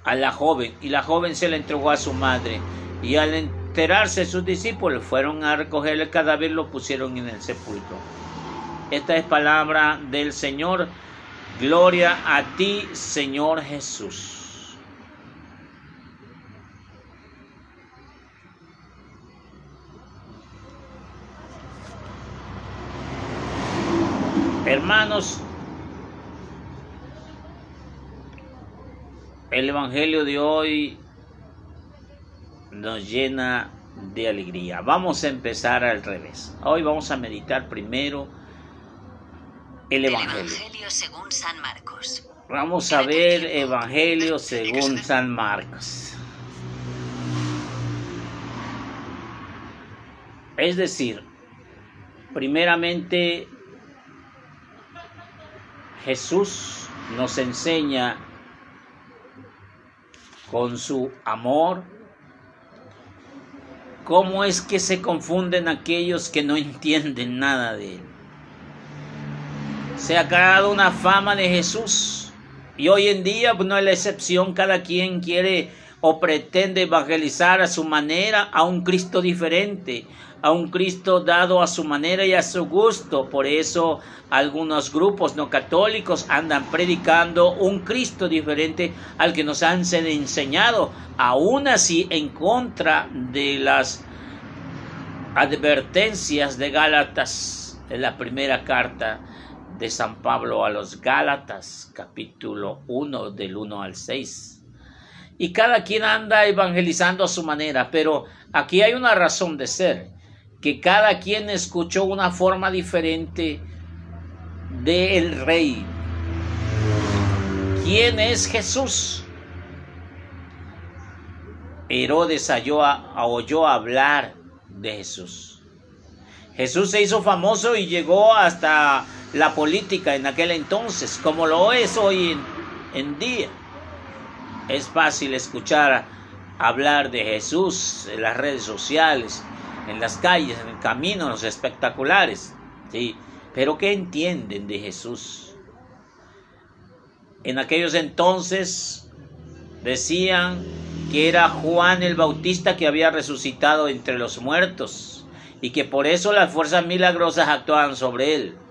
a 0.03 0.15
la 0.15 0.31
joven, 0.31 0.73
y 0.81 0.89
la 0.89 1.03
joven 1.03 1.35
se 1.35 1.47
la 1.47 1.57
entregó 1.57 1.91
a 1.91 1.97
su 1.97 2.13
madre. 2.13 2.61
Y 3.03 3.17
al 3.17 3.35
enterarse 3.35 4.25
sus 4.25 4.43
discípulos 4.43 5.03
fueron 5.03 5.43
a 5.43 5.55
recoger 5.55 6.01
el 6.01 6.09
cadáver 6.09 6.49
y 6.49 6.55
lo 6.55 6.71
pusieron 6.71 7.15
en 7.17 7.29
el 7.29 7.43
sepulcro. 7.43 7.97
Esta 8.89 9.17
es 9.17 9.23
palabra 9.23 10.01
del 10.09 10.33
Señor. 10.33 10.87
Gloria 11.59 12.21
a 12.25 12.55
ti, 12.55 12.89
Señor 12.93 13.61
Jesús. 13.61 14.43
Hermanos, 24.65 25.39
el 29.51 29.69
Evangelio 29.69 30.25
de 30.25 30.39
hoy 30.39 30.97
nos 32.71 33.07
llena 33.07 33.69
de 33.95 34.27
alegría. 34.27 34.81
Vamos 34.81 35.23
a 35.23 35.29
empezar 35.29 35.83
al 35.83 36.01
revés. 36.01 36.57
Hoy 36.63 36.81
vamos 36.81 37.11
a 37.11 37.17
meditar 37.17 37.69
primero 37.69 38.27
el 39.95 40.05
Evangelio. 40.05 40.89
según 40.89 41.31
San 41.31 41.59
Marcos. 41.61 42.27
Vamos 42.49 42.91
a 42.91 43.03
ver 43.03 43.45
Evangelio 43.45 44.39
según 44.39 44.97
San 44.97 45.29
Marcos. 45.29 46.13
Es 50.57 50.75
decir, 50.75 51.23
primeramente 52.33 53.47
Jesús 56.05 56.87
nos 57.15 57.37
enseña 57.37 58.17
con 60.51 60.77
su 60.77 61.11
amor 61.23 61.83
cómo 64.03 64.43
es 64.43 64.61
que 64.61 64.79
se 64.79 65.01
confunden 65.01 65.67
aquellos 65.67 66.29
que 66.29 66.43
no 66.43 66.57
entienden 66.57 67.39
nada 67.39 67.75
de 67.75 67.95
él. 67.95 68.12
Se 69.97 70.17
ha 70.17 70.27
creado 70.27 70.71
una 70.71 70.91
fama 70.91 71.35
de 71.35 71.47
Jesús 71.47 72.31
y 72.75 72.87
hoy 72.87 73.07
en 73.07 73.23
día 73.23 73.53
pues, 73.55 73.67
no 73.67 73.77
es 73.77 73.83
la 73.83 73.91
excepción, 73.91 74.53
cada 74.53 74.81
quien 74.81 75.21
quiere 75.21 75.71
o 76.01 76.19
pretende 76.19 76.81
evangelizar 76.81 77.61
a 77.61 77.67
su 77.67 77.83
manera 77.83 78.49
a 78.51 78.63
un 78.63 78.83
Cristo 78.83 79.21
diferente, 79.21 80.05
a 80.41 80.51
un 80.51 80.69
Cristo 80.69 81.21
dado 81.21 81.61
a 81.61 81.67
su 81.67 81.83
manera 81.83 82.25
y 82.25 82.33
a 82.33 82.41
su 82.41 82.65
gusto. 82.65 83.29
Por 83.29 83.45
eso 83.45 83.99
algunos 84.29 84.91
grupos 84.91 85.35
no 85.35 85.49
católicos 85.49 86.25
andan 86.27 86.65
predicando 86.71 87.53
un 87.53 87.79
Cristo 87.79 88.27
diferente 88.27 88.93
al 89.19 89.31
que 89.31 89.43
nos 89.43 89.63
han 89.63 89.83
enseñado, 89.93 90.91
aún 91.17 91.67
así 91.67 92.07
en 92.09 92.29
contra 92.29 93.07
de 93.13 93.59
las 93.59 94.03
advertencias 95.35 96.57
de 96.57 96.71
Gálatas, 96.71 97.79
en 97.89 98.01
la 98.01 98.17
primera 98.17 98.63
carta 98.65 99.21
de 99.79 99.89
San 99.89 100.21
Pablo 100.21 100.65
a 100.65 100.69
los 100.69 101.01
Gálatas, 101.01 101.91
capítulo 101.93 102.81
1 102.87 103.31
del 103.31 103.57
1 103.57 103.81
al 103.81 103.95
6 103.95 104.53
y 105.37 105.51
cada 105.51 105.83
quien 105.83 106.03
anda 106.03 106.45
evangelizando 106.45 107.23
a 107.23 107.27
su 107.27 107.43
manera, 107.43 107.89
pero 107.91 108.25
aquí 108.51 108.81
hay 108.81 108.93
una 108.93 109.15
razón 109.15 109.57
de 109.57 109.67
ser, 109.67 110.09
que 110.61 110.79
cada 110.79 111.19
quien 111.19 111.49
escuchó 111.49 112.05
una 112.05 112.31
forma 112.31 112.71
diferente 112.71 113.59
del 114.83 115.45
rey. 115.45 115.85
¿Quién 117.83 118.19
es 118.19 118.47
Jesús? 118.47 119.25
Herodes 121.89 122.49
oyó 122.49 123.67
hablar 123.67 124.35
de 124.69 124.97
Jesús. 124.97 125.61
Jesús 126.55 126.91
se 126.91 127.01
hizo 127.01 127.21
famoso 127.21 127.75
y 127.75 127.87
llegó 127.87 128.33
hasta 128.33 129.05
la 129.33 129.55
política 129.55 130.15
en 130.15 130.27
aquel 130.27 130.51
entonces, 130.51 131.19
como 131.21 131.47
lo 131.47 131.73
es 131.73 131.97
hoy 131.97 132.37
en 132.93 133.19
día. 133.19 133.49
Es 134.69 134.87
fácil 134.87 135.33
escuchar 135.33 136.05
hablar 136.59 137.11
de 137.11 137.23
Jesús 137.23 138.07
en 138.11 138.21
las 138.21 138.37
redes 138.37 138.63
sociales, 138.63 139.43
en 139.89 139.99
las 139.99 140.17
calles, 140.17 140.57
en 140.59 140.77
caminos 140.77 141.43
espectaculares. 141.43 142.53
¿sí? 142.91 143.15
Pero 143.53 143.77
¿qué 143.77 143.91
entienden 143.91 144.67
de 144.67 144.79
Jesús? 144.79 145.55
En 147.43 147.59
aquellos 147.59 147.93
entonces 147.95 149.09
decían 149.83 150.63
que 151.11 151.27
era 151.27 151.49
Juan 151.49 152.03
el 152.03 152.15
Bautista 152.15 152.77
que 152.77 152.87
había 152.87 153.09
resucitado 153.09 153.87
entre 153.89 154.17
los 154.17 154.39
muertos 154.41 155.25
y 155.59 155.71
que 155.71 155.83
por 155.83 156.07
eso 156.07 156.31
las 156.31 156.53
fuerzas 156.53 156.85
milagrosas 156.85 157.49
actuaban 157.49 157.95
sobre 157.95 158.35
él. 158.35 158.62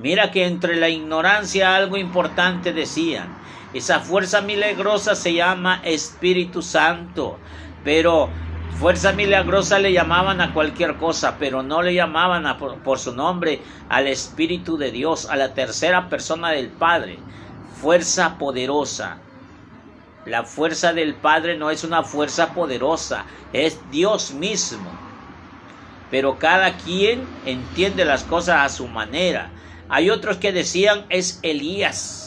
Mira 0.00 0.30
que 0.30 0.46
entre 0.46 0.76
la 0.76 0.88
ignorancia 0.88 1.76
algo 1.76 1.98
importante 1.98 2.72
decían. 2.72 3.36
Esa 3.74 4.00
fuerza 4.00 4.40
milagrosa 4.40 5.14
se 5.14 5.34
llama 5.34 5.80
Espíritu 5.84 6.62
Santo, 6.62 7.38
pero 7.84 8.30
fuerza 8.78 9.12
milagrosa 9.12 9.78
le 9.78 9.92
llamaban 9.92 10.40
a 10.40 10.54
cualquier 10.54 10.96
cosa, 10.96 11.36
pero 11.38 11.62
no 11.62 11.82
le 11.82 11.94
llamaban 11.94 12.44
por, 12.82 12.98
su 12.98 13.14
nombre 13.14 13.60
al 13.90 14.06
Espíritu 14.06 14.78
de 14.78 14.90
Dios, 14.90 15.28
a 15.28 15.36
la 15.36 15.52
tercera 15.52 16.08
persona 16.08 16.50
del 16.50 16.68
Padre. 16.68 17.18
Fuerza 17.80 18.38
poderosa. 18.38 19.18
La 20.24 20.44
fuerza 20.44 20.94
del 20.94 21.14
Padre 21.14 21.58
no 21.58 21.70
es 21.70 21.84
una 21.84 22.02
fuerza 22.02 22.54
poderosa, 22.54 23.24
es 23.52 23.78
Dios 23.90 24.32
mismo. 24.32 24.90
Pero 26.10 26.38
cada 26.38 26.72
quien 26.78 27.26
entiende 27.44 28.04
las 28.04 28.24
cosas 28.24 28.64
a 28.64 28.68
su 28.74 28.88
manera. 28.88 29.50
Hay 29.90 30.08
otros 30.10 30.38
que 30.38 30.52
decían 30.52 31.06
es 31.10 31.40
Elías 31.42 32.20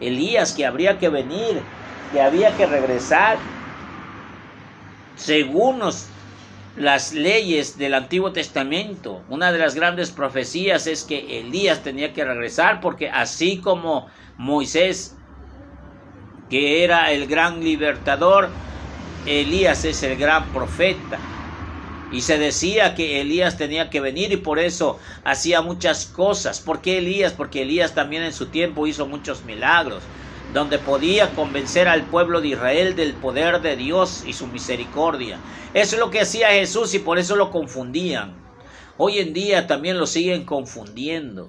Elías 0.00 0.52
que 0.52 0.66
habría 0.66 0.98
que 0.98 1.08
venir, 1.08 1.62
que 2.10 2.20
había 2.20 2.56
que 2.56 2.66
regresar, 2.66 3.38
según 5.16 5.80
las 6.76 7.12
leyes 7.12 7.78
del 7.78 7.94
Antiguo 7.94 8.32
Testamento. 8.32 9.24
Una 9.28 9.52
de 9.52 9.58
las 9.58 9.74
grandes 9.74 10.10
profecías 10.10 10.86
es 10.86 11.04
que 11.04 11.40
Elías 11.40 11.82
tenía 11.82 12.12
que 12.12 12.24
regresar 12.24 12.80
porque 12.80 13.08
así 13.08 13.60
como 13.60 14.08
Moisés, 14.36 15.16
que 16.50 16.84
era 16.84 17.12
el 17.12 17.26
gran 17.26 17.60
libertador, 17.60 18.58
Elías 19.24 19.84
es 19.84 20.02
el 20.02 20.16
gran 20.16 20.52
profeta. 20.52 21.33
Y 22.14 22.20
se 22.20 22.38
decía 22.38 22.94
que 22.94 23.20
Elías 23.20 23.58
tenía 23.58 23.90
que 23.90 23.98
venir 23.98 24.30
y 24.30 24.36
por 24.36 24.60
eso 24.60 25.00
hacía 25.24 25.62
muchas 25.62 26.06
cosas. 26.06 26.60
¿Por 26.60 26.80
qué 26.80 26.98
Elías? 26.98 27.32
Porque 27.32 27.62
Elías 27.62 27.92
también 27.92 28.22
en 28.22 28.32
su 28.32 28.46
tiempo 28.46 28.86
hizo 28.86 29.06
muchos 29.06 29.44
milagros, 29.44 30.04
donde 30.52 30.78
podía 30.78 31.34
convencer 31.34 31.88
al 31.88 32.04
pueblo 32.04 32.40
de 32.40 32.50
Israel 32.50 32.94
del 32.94 33.14
poder 33.14 33.62
de 33.62 33.74
Dios 33.74 34.22
y 34.24 34.32
su 34.32 34.46
misericordia. 34.46 35.40
Eso 35.74 35.96
es 35.96 36.00
lo 36.00 36.12
que 36.12 36.20
hacía 36.20 36.50
Jesús 36.50 36.94
y 36.94 37.00
por 37.00 37.18
eso 37.18 37.34
lo 37.34 37.50
confundían. 37.50 38.32
Hoy 38.96 39.18
en 39.18 39.32
día 39.32 39.66
también 39.66 39.98
lo 39.98 40.06
siguen 40.06 40.44
confundiendo. 40.44 41.48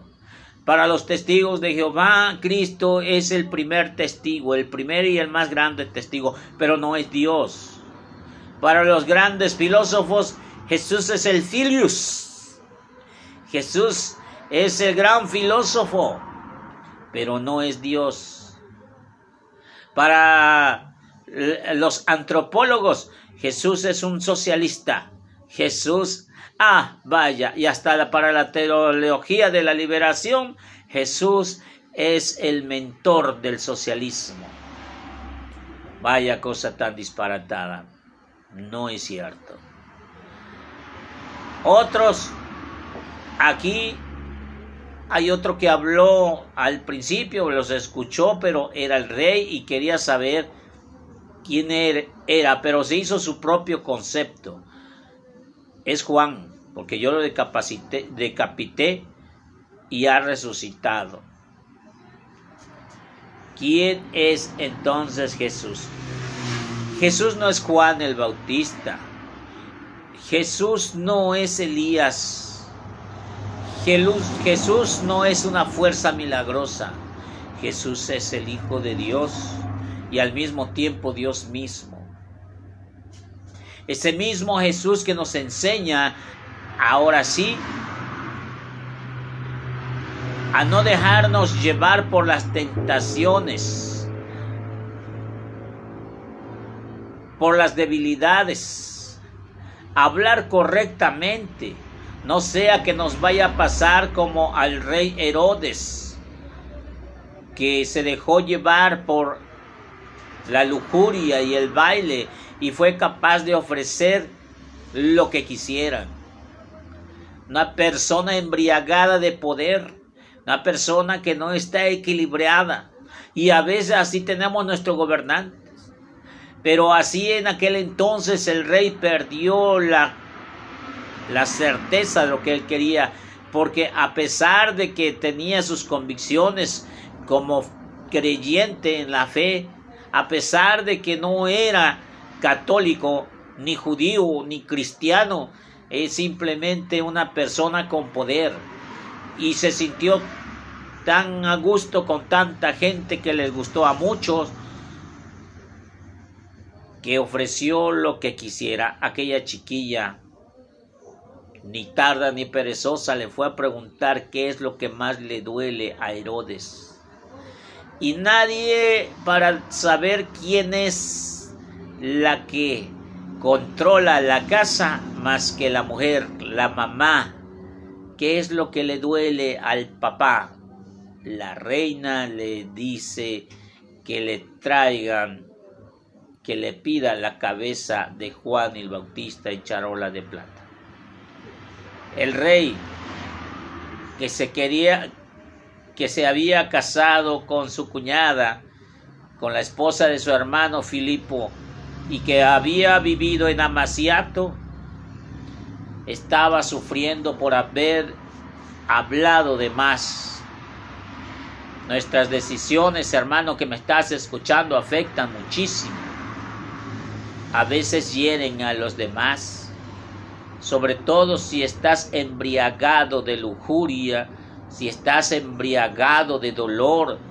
Para 0.65 0.88
los 0.88 1.06
testigos 1.06 1.62
de 1.62 1.75
Jehová, 1.75 2.39
Cristo 2.41 3.01
es 3.01 3.30
el 3.30 3.49
primer 3.49 3.95
testigo, 3.95 4.56
el 4.56 4.67
primer 4.67 5.06
y 5.06 5.19
el 5.19 5.28
más 5.28 5.51
grande 5.51 5.86
testigo, 5.86 6.34
pero 6.58 6.75
no 6.75 6.95
es 6.95 7.12
Dios. 7.12 7.69
Para 8.62 8.84
los 8.84 9.06
grandes 9.06 9.54
filósofos, 9.54 10.38
Jesús 10.67 11.10
es 11.10 11.25
el 11.25 11.41
Filius. 11.41 12.60
Jesús 13.49 14.17
es 14.49 14.82
el 14.82 14.95
gran 14.95 15.30
filósofo, 15.30 16.19
pero 17.12 17.39
no 17.39 17.62
es 17.62 17.82
Dios. 17.82 18.58
Para 19.93 20.95
los 21.75 22.04
antropólogos, 22.08 23.12
Jesús 23.38 23.86
es 23.86 24.04
un 24.04 24.21
socialista. 24.21 25.12
Jesús, 25.47 26.28
ah, 26.60 26.99
vaya, 27.04 27.54
y 27.56 27.65
hasta 27.65 28.12
para 28.12 28.32
la 28.32 28.51
teología 28.51 29.51
de 29.51 29.63
la 29.63 29.73
liberación, 29.73 30.58
Jesús 30.89 31.62
es 31.93 32.39
el 32.39 32.63
mentor 32.63 33.41
del 33.41 33.60
socialismo. 33.60 34.45
Vaya 36.01 36.41
cosa 36.41 36.75
tan 36.75 36.95
disparatada. 36.95 37.86
No 38.51 38.89
es 38.89 39.04
cierto. 39.04 39.64
Otros, 41.67 42.30
aquí 43.39 43.95
hay 45.10 45.32
otro 45.32 45.58
que 45.58 45.67
habló 45.67 46.45
al 46.56 46.82
principio, 46.82 47.49
los 47.49 47.71
escuchó, 47.71 48.38
pero 48.39 48.71
era 48.73 48.97
el 48.97 49.10
rey 49.10 49.47
y 49.49 49.65
quería 49.65 49.97
saber 49.97 50.47
quién 51.43 51.71
era, 52.28 52.62
pero 52.62 52.84
se 52.84 52.97
hizo 52.97 53.17
su 53.17 53.41
propio 53.41 53.82
concepto. 53.82 54.60
Es 55.86 56.04
Juan, 56.04 56.54
porque 56.75 56.99
yo 56.99 57.12
lo 57.12 57.19
decapacité, 57.19 58.10
decapité 58.12 59.04
y 59.89 60.06
ha 60.06 60.19
resucitado. 60.19 61.23
¿Quién 63.58 64.08
es 64.13 64.54
entonces 64.60 65.36
Jesús? 65.36 65.80
Jesús 66.99 67.38
no 67.38 67.49
es 67.49 67.60
Juan 67.60 68.04
el 68.04 68.13
Bautista. 68.13 69.14
Jesús 70.23 70.95
no 70.95 71.36
es 71.36 71.60
Elías. 71.60 72.67
Jesús 73.86 75.01
no 75.04 75.25
es 75.25 75.45
una 75.45 75.65
fuerza 75.65 76.12
milagrosa. 76.12 76.93
Jesús 77.62 78.10
es 78.10 78.34
el 78.34 78.49
Hijo 78.49 78.80
de 78.80 78.95
Dios 78.95 79.32
y 80.10 80.19
al 80.19 80.34
mismo 80.34 80.69
tiempo 80.69 81.13
Dios 81.13 81.49
mismo. 81.49 81.95
Ese 83.88 84.13
mismo 84.13 84.60
Jesús 84.60 85.04
que 85.04 85.13
nos 85.13 85.36
enseña 85.36 86.15
ahora 86.80 87.23
sí 87.23 87.56
a 90.54 90.63
no 90.63 90.84
dejarnos 90.84 91.62
llevar 91.62 92.10
por 92.10 92.25
las 92.25 92.51
tentaciones, 92.54 94.10
por 97.38 97.58
las 97.58 97.75
debilidades, 97.75 98.94
hablar 99.95 100.49
correctamente, 100.49 101.73
no 102.23 102.41
sea 102.41 102.84
que 102.84 102.93
nos 102.93 103.19
vaya 103.19 103.47
a 103.47 103.58
pasar 103.58 104.13
como 104.13 104.55
al 104.55 104.81
rey 104.84 105.15
Herodes, 105.17 106.17
que 107.55 107.86
se 107.86 108.03
dejó 108.03 108.41
llevar 108.41 109.05
por 109.05 109.39
la 110.49 110.63
lujuria 110.63 111.41
y 111.41 111.55
el 111.55 111.69
baile 111.69 112.27
y 112.60 112.71
fue 112.71 112.97
capaz 112.97 113.39
de 113.39 113.55
ofrecer 113.55 114.27
lo 114.93 115.29
que 115.29 115.45
quisieran. 115.45 116.08
Una 117.49 117.75
persona 117.75 118.38
embriagada 118.38 119.19
de 119.19 119.31
poder 119.31 120.05
una 120.45 120.62
persona 120.62 121.21
que 121.21 121.36
no 121.36 121.51
está 121.53 121.88
equilibrada. 121.88 122.91
Y 123.34 123.49
a 123.49 123.62
veces 123.62 123.95
así 123.95 124.21
tenemos 124.21 124.65
nuestros 124.65 124.95
gobernantes. 124.95 125.64
Pero 126.65 126.93
así 126.95 127.32
en 127.32 127.45
aquel 127.45 127.75
entonces 127.75 128.47
el 128.47 128.65
rey 128.65 128.97
perdió 128.97 129.80
la, 129.80 130.25
la 131.28 131.45
certeza 131.45 132.23
de 132.23 132.28
lo 132.32 132.41
que 132.41 132.54
él 132.54 132.65
quería, 132.65 133.13
porque 133.51 133.91
a 133.93 134.15
pesar 134.15 134.75
de 134.75 134.95
que 134.95 135.12
tenía 135.13 135.62
sus 135.62 135.84
convicciones 135.84 136.88
como 137.23 137.80
creyente 138.10 138.99
en 138.99 139.12
la 139.12 139.28
fe, 139.28 139.78
a 140.12 140.28
pesar 140.28 140.86
de 140.86 141.04
que 141.04 141.17
no 141.17 141.47
era 141.47 142.10
católico, 142.39 143.38
ni 143.56 143.75
judío, 143.75 144.43
ni 144.47 144.65
cristiano, 144.65 145.54
es 145.89 146.15
simplemente 146.15 147.04
una 147.04 147.36
persona 147.36 147.89
con 147.89 148.12
poder. 148.12 148.71
Y 149.36 149.56
se 149.56 149.71
sintió 149.71 150.36
tan 151.04 151.45
a 151.45 151.56
gusto 151.58 152.06
con 152.06 152.28
tanta 152.30 152.73
gente 152.73 153.21
que 153.21 153.34
les 153.34 153.51
gustó 153.51 153.86
a 153.86 153.93
muchos 153.93 154.56
que 157.05 157.19
ofreció 157.19 157.93
lo 157.93 158.19
que 158.19 158.35
quisiera. 158.35 158.97
Aquella 158.99 159.45
chiquilla, 159.45 160.17
ni 161.63 161.85
tarda 161.85 162.33
ni 162.33 162.43
perezosa, 162.43 163.15
le 163.15 163.29
fue 163.29 163.47
a 163.47 163.55
preguntar 163.55 164.31
qué 164.31 164.49
es 164.49 164.59
lo 164.59 164.77
que 164.77 164.89
más 164.89 165.21
le 165.21 165.41
duele 165.41 165.95
a 166.01 166.11
Herodes. 166.11 166.99
Y 168.01 168.15
nadie 168.15 169.07
para 169.23 169.71
saber 169.71 170.25
quién 170.41 170.73
es 170.73 171.55
la 172.01 172.45
que 172.47 172.89
controla 173.39 174.19
la 174.19 174.47
casa 174.47 174.99
más 175.15 175.53
que 175.53 175.69
la 175.69 175.83
mujer, 175.83 176.27
la 176.41 176.67
mamá 176.67 177.35
¿Qué 178.17 178.39
es 178.39 178.49
lo 178.49 178.71
que 178.71 178.85
le 178.85 178.97
duele 178.99 179.57
al 179.57 179.89
papá? 179.89 180.55
La 181.25 181.53
reina 181.53 182.27
le 182.27 182.65
dice 182.73 183.47
que 184.05 184.21
le 184.21 184.39
traigan, 184.61 185.45
que 186.45 186.55
le 186.55 186.73
pida 186.73 187.15
la 187.15 187.39
cabeza 187.39 188.12
de 188.17 188.31
Juan 188.31 188.75
el 188.75 188.89
Bautista 188.89 189.49
en 189.49 189.63
charola 189.63 190.12
de 190.12 190.21
plata. 190.21 190.62
El 192.17 192.34
rey 192.34 192.75
que 194.19 194.29
se 194.29 194.51
quería, 194.51 195.10
que 195.95 196.08
se 196.08 196.27
había 196.27 196.69
casado 196.69 197.47
con 197.47 197.71
su 197.71 197.89
cuñada, 197.89 198.62
con 199.39 199.53
la 199.53 199.60
esposa 199.60 200.08
de 200.08 200.19
su 200.19 200.31
hermano 200.31 200.84
Filipo, 200.84 201.51
y 202.10 202.19
que 202.19 202.43
había 202.43 202.99
vivido 202.99 203.47
en 203.47 203.60
Amaciato, 203.60 204.53
estaba 206.05 206.62
sufriendo 206.62 207.38
por 207.39 207.55
haber 207.55 208.13
hablado 208.88 209.58
de 209.58 209.71
más. 209.71 210.43
Nuestras 211.88 212.29
decisiones, 212.29 213.12
hermano, 213.13 213.58
que 213.58 213.65
me 213.65 213.75
estás 213.75 214.12
escuchando, 214.12 214.77
afectan 214.77 215.34
muchísimo. 215.34 216.04
A 217.57 217.63
veces 217.63 218.11
hieren 218.11 218.61
a 218.63 218.73
los 218.73 218.97
demás, 218.97 219.71
sobre 220.59 220.95
todo 220.95 221.37
si 221.37 221.63
estás 221.63 222.09
embriagado 222.11 223.21
de 223.21 223.37
lujuria, 223.37 224.29
si 224.67 224.89
estás 224.89 225.31
embriagado 225.31 226.37
de 226.37 226.51
dolor, 226.51 227.21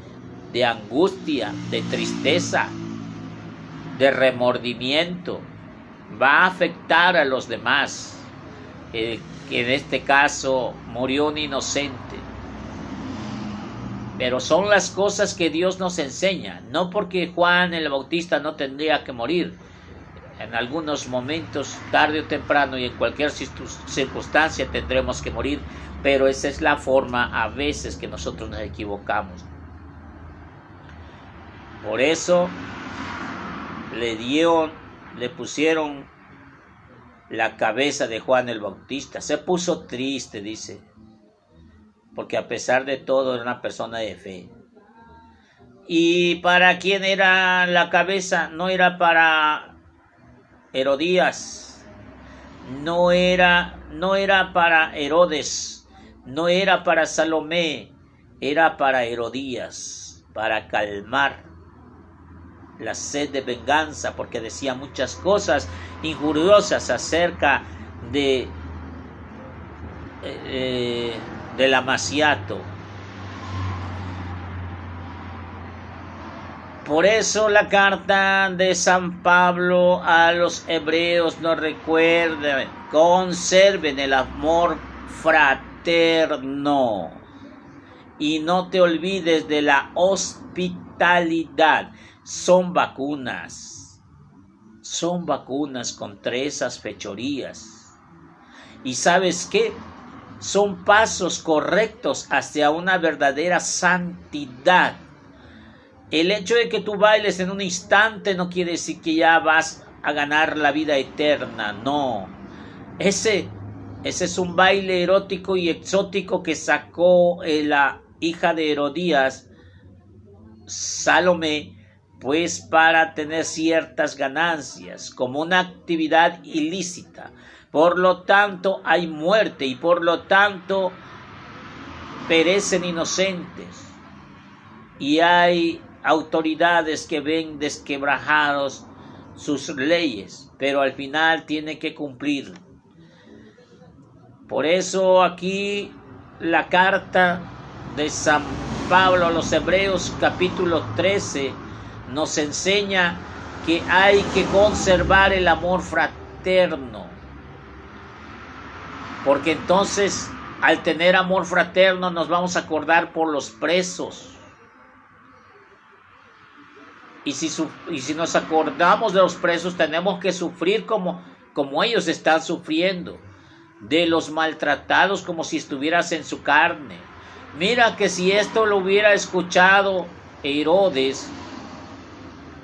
de 0.50 0.64
angustia, 0.64 1.60
de 1.68 1.82
tristeza, 1.82 2.72
de 3.98 4.10
remordimiento, 4.10 5.42
va 6.08 6.38
a 6.38 6.46
afectar 6.46 7.18
a 7.18 7.26
los 7.26 7.46
demás 7.46 8.34
que 8.90 9.60
en 9.60 9.70
este 9.72 10.04
caso 10.04 10.80
murió 10.86 11.28
un 11.28 11.36
inocente. 11.36 12.16
Pero 14.16 14.40
son 14.40 14.70
las 14.70 14.90
cosas 14.90 15.34
que 15.34 15.50
Dios 15.50 15.78
nos 15.78 15.98
enseña, 15.98 16.62
no 16.62 16.88
porque 16.88 17.30
Juan 17.34 17.74
el 17.74 17.90
Bautista 17.90 18.38
no 18.38 18.54
tendría 18.56 19.04
que 19.04 19.12
morir. 19.12 19.73
En 20.38 20.54
algunos 20.54 21.08
momentos, 21.08 21.76
tarde 21.92 22.20
o 22.20 22.24
temprano 22.24 22.76
y 22.76 22.86
en 22.86 22.96
cualquier 22.96 23.30
circunstancia 23.30 24.68
tendremos 24.70 25.22
que 25.22 25.30
morir, 25.30 25.60
pero 26.02 26.26
esa 26.26 26.48
es 26.48 26.60
la 26.60 26.76
forma 26.76 27.42
a 27.42 27.48
veces 27.48 27.96
que 27.96 28.08
nosotros 28.08 28.50
nos 28.50 28.60
equivocamos. 28.60 29.44
Por 31.84 32.00
eso 32.00 32.48
le 33.96 34.16
dio, 34.16 34.70
le 35.16 35.28
pusieron 35.30 36.06
la 37.30 37.56
cabeza 37.56 38.06
de 38.06 38.20
Juan 38.20 38.48
el 38.48 38.60
Bautista. 38.60 39.20
Se 39.20 39.38
puso 39.38 39.86
triste, 39.86 40.40
dice, 40.40 40.80
porque 42.14 42.36
a 42.36 42.48
pesar 42.48 42.84
de 42.86 42.96
todo 42.96 43.34
era 43.34 43.42
una 43.42 43.62
persona 43.62 43.98
de 43.98 44.14
fe. 44.16 44.48
¿Y 45.86 46.36
para 46.36 46.78
quién 46.78 47.04
era 47.04 47.66
la 47.66 47.90
cabeza? 47.90 48.48
No 48.48 48.68
era 48.68 48.96
para 48.96 49.73
Herodías, 50.74 51.86
no 52.60 53.12
era, 53.12 53.86
no 53.90 54.16
era 54.16 54.52
para 54.52 54.96
Herodes, 54.96 55.86
no 56.26 56.48
era 56.48 56.82
para 56.82 57.06
Salomé, 57.06 57.92
era 58.40 58.76
para 58.76 59.04
Herodías, 59.04 60.26
para 60.34 60.68
calmar 60.68 61.44
la 62.78 62.94
sed 62.94 63.30
de 63.30 63.40
venganza, 63.40 64.16
porque 64.16 64.40
decía 64.40 64.74
muchas 64.74 65.14
cosas 65.16 65.68
injuriosas 66.02 66.90
acerca 66.90 67.62
de 68.00 68.48
eh, 70.22 71.18
del 71.56 71.74
amaciato. 71.74 72.73
Por 76.86 77.06
eso 77.06 77.48
la 77.48 77.68
carta 77.68 78.50
de 78.50 78.74
San 78.74 79.22
Pablo 79.22 80.02
a 80.02 80.32
los 80.32 80.68
hebreos 80.68 81.40
nos 81.40 81.58
recuerda, 81.58 82.66
conserven 82.90 83.98
el 83.98 84.12
amor 84.12 84.76
fraterno 85.22 87.10
y 88.18 88.40
no 88.40 88.68
te 88.68 88.80
olvides 88.82 89.48
de 89.48 89.62
la 89.62 89.90
hospitalidad 89.94 91.92
son 92.24 92.72
vacunas. 92.72 94.00
son 94.82 95.24
vacunas 95.26 95.92
contra 95.94 96.36
esas 96.36 96.78
fechorías. 96.78 97.98
¿Y 98.84 98.94
sabes 98.94 99.46
qué? 99.46 99.72
Son 100.40 100.84
pasos 100.84 101.38
correctos 101.38 102.26
hacia 102.30 102.70
una 102.70 102.98
verdadera 102.98 103.60
santidad. 103.60 104.94
El 106.14 106.30
hecho 106.30 106.54
de 106.54 106.68
que 106.68 106.78
tú 106.78 106.96
bailes 106.96 107.40
en 107.40 107.50
un 107.50 107.60
instante 107.60 108.36
no 108.36 108.48
quiere 108.48 108.70
decir 108.70 109.00
que 109.00 109.16
ya 109.16 109.40
vas 109.40 109.84
a 110.00 110.12
ganar 110.12 110.56
la 110.56 110.70
vida 110.70 110.96
eterna, 110.96 111.72
no. 111.72 112.28
Ese, 113.00 113.48
ese 114.04 114.26
es 114.26 114.38
un 114.38 114.54
baile 114.54 115.02
erótico 115.02 115.56
y 115.56 115.68
exótico 115.68 116.40
que 116.40 116.54
sacó 116.54 117.42
eh, 117.42 117.64
la 117.64 118.00
hija 118.20 118.54
de 118.54 118.70
Herodías, 118.70 119.50
Salomé, 120.66 121.84
pues 122.20 122.60
para 122.60 123.12
tener 123.14 123.44
ciertas 123.44 124.16
ganancias, 124.16 125.10
como 125.10 125.40
una 125.40 125.58
actividad 125.58 126.44
ilícita. 126.44 127.32
Por 127.72 127.98
lo 127.98 128.22
tanto, 128.22 128.82
hay 128.84 129.08
muerte 129.08 129.66
y 129.66 129.74
por 129.74 130.04
lo 130.04 130.20
tanto 130.20 130.92
perecen 132.28 132.84
inocentes. 132.84 133.88
Y 135.00 135.18
hay 135.18 135.80
autoridades 136.04 137.06
que 137.06 137.20
ven 137.20 137.58
desquebrajados 137.58 138.86
sus 139.34 139.70
leyes, 139.70 140.52
pero 140.58 140.82
al 140.82 140.92
final 140.92 141.46
tiene 141.46 141.78
que 141.78 141.94
cumplir. 141.94 142.52
Por 144.46 144.66
eso 144.66 145.22
aquí 145.22 145.90
la 146.38 146.68
carta 146.68 147.40
de 147.96 148.10
San 148.10 148.42
Pablo 148.88 149.26
a 149.26 149.30
los 149.30 149.50
Hebreos 149.50 150.12
capítulo 150.20 150.84
13 150.94 151.54
nos 152.12 152.36
enseña 152.36 153.18
que 153.64 153.82
hay 153.88 154.20
que 154.34 154.44
conservar 154.44 155.32
el 155.32 155.48
amor 155.48 155.80
fraterno. 155.80 157.06
Porque 159.24 159.52
entonces 159.52 160.30
al 160.60 160.82
tener 160.82 161.16
amor 161.16 161.46
fraterno 161.46 162.10
nos 162.10 162.28
vamos 162.28 162.56
a 162.56 162.60
acordar 162.60 163.14
por 163.14 163.32
los 163.32 163.50
presos 163.50 164.33
y 167.24 167.32
si, 167.32 167.48
y 167.90 168.00
si 168.00 168.14
nos 168.14 168.36
acordamos 168.36 169.12
de 169.14 169.20
los 169.20 169.36
presos, 169.36 169.76
tenemos 169.76 170.20
que 170.20 170.32
sufrir 170.32 170.86
como, 170.86 171.24
como 171.52 171.82
ellos 171.82 172.08
están 172.08 172.42
sufriendo. 172.42 173.26
De 173.80 174.06
los 174.06 174.30
maltratados 174.30 175.22
como 175.22 175.44
si 175.44 175.58
estuvieras 175.58 176.12
en 176.12 176.24
su 176.24 176.42
carne. 176.42 177.12
Mira 177.52 177.96
que 177.96 178.08
si 178.08 178.32
esto 178.32 178.66
lo 178.66 178.78
hubiera 178.78 179.12
escuchado 179.14 180.18
Herodes, 180.42 181.40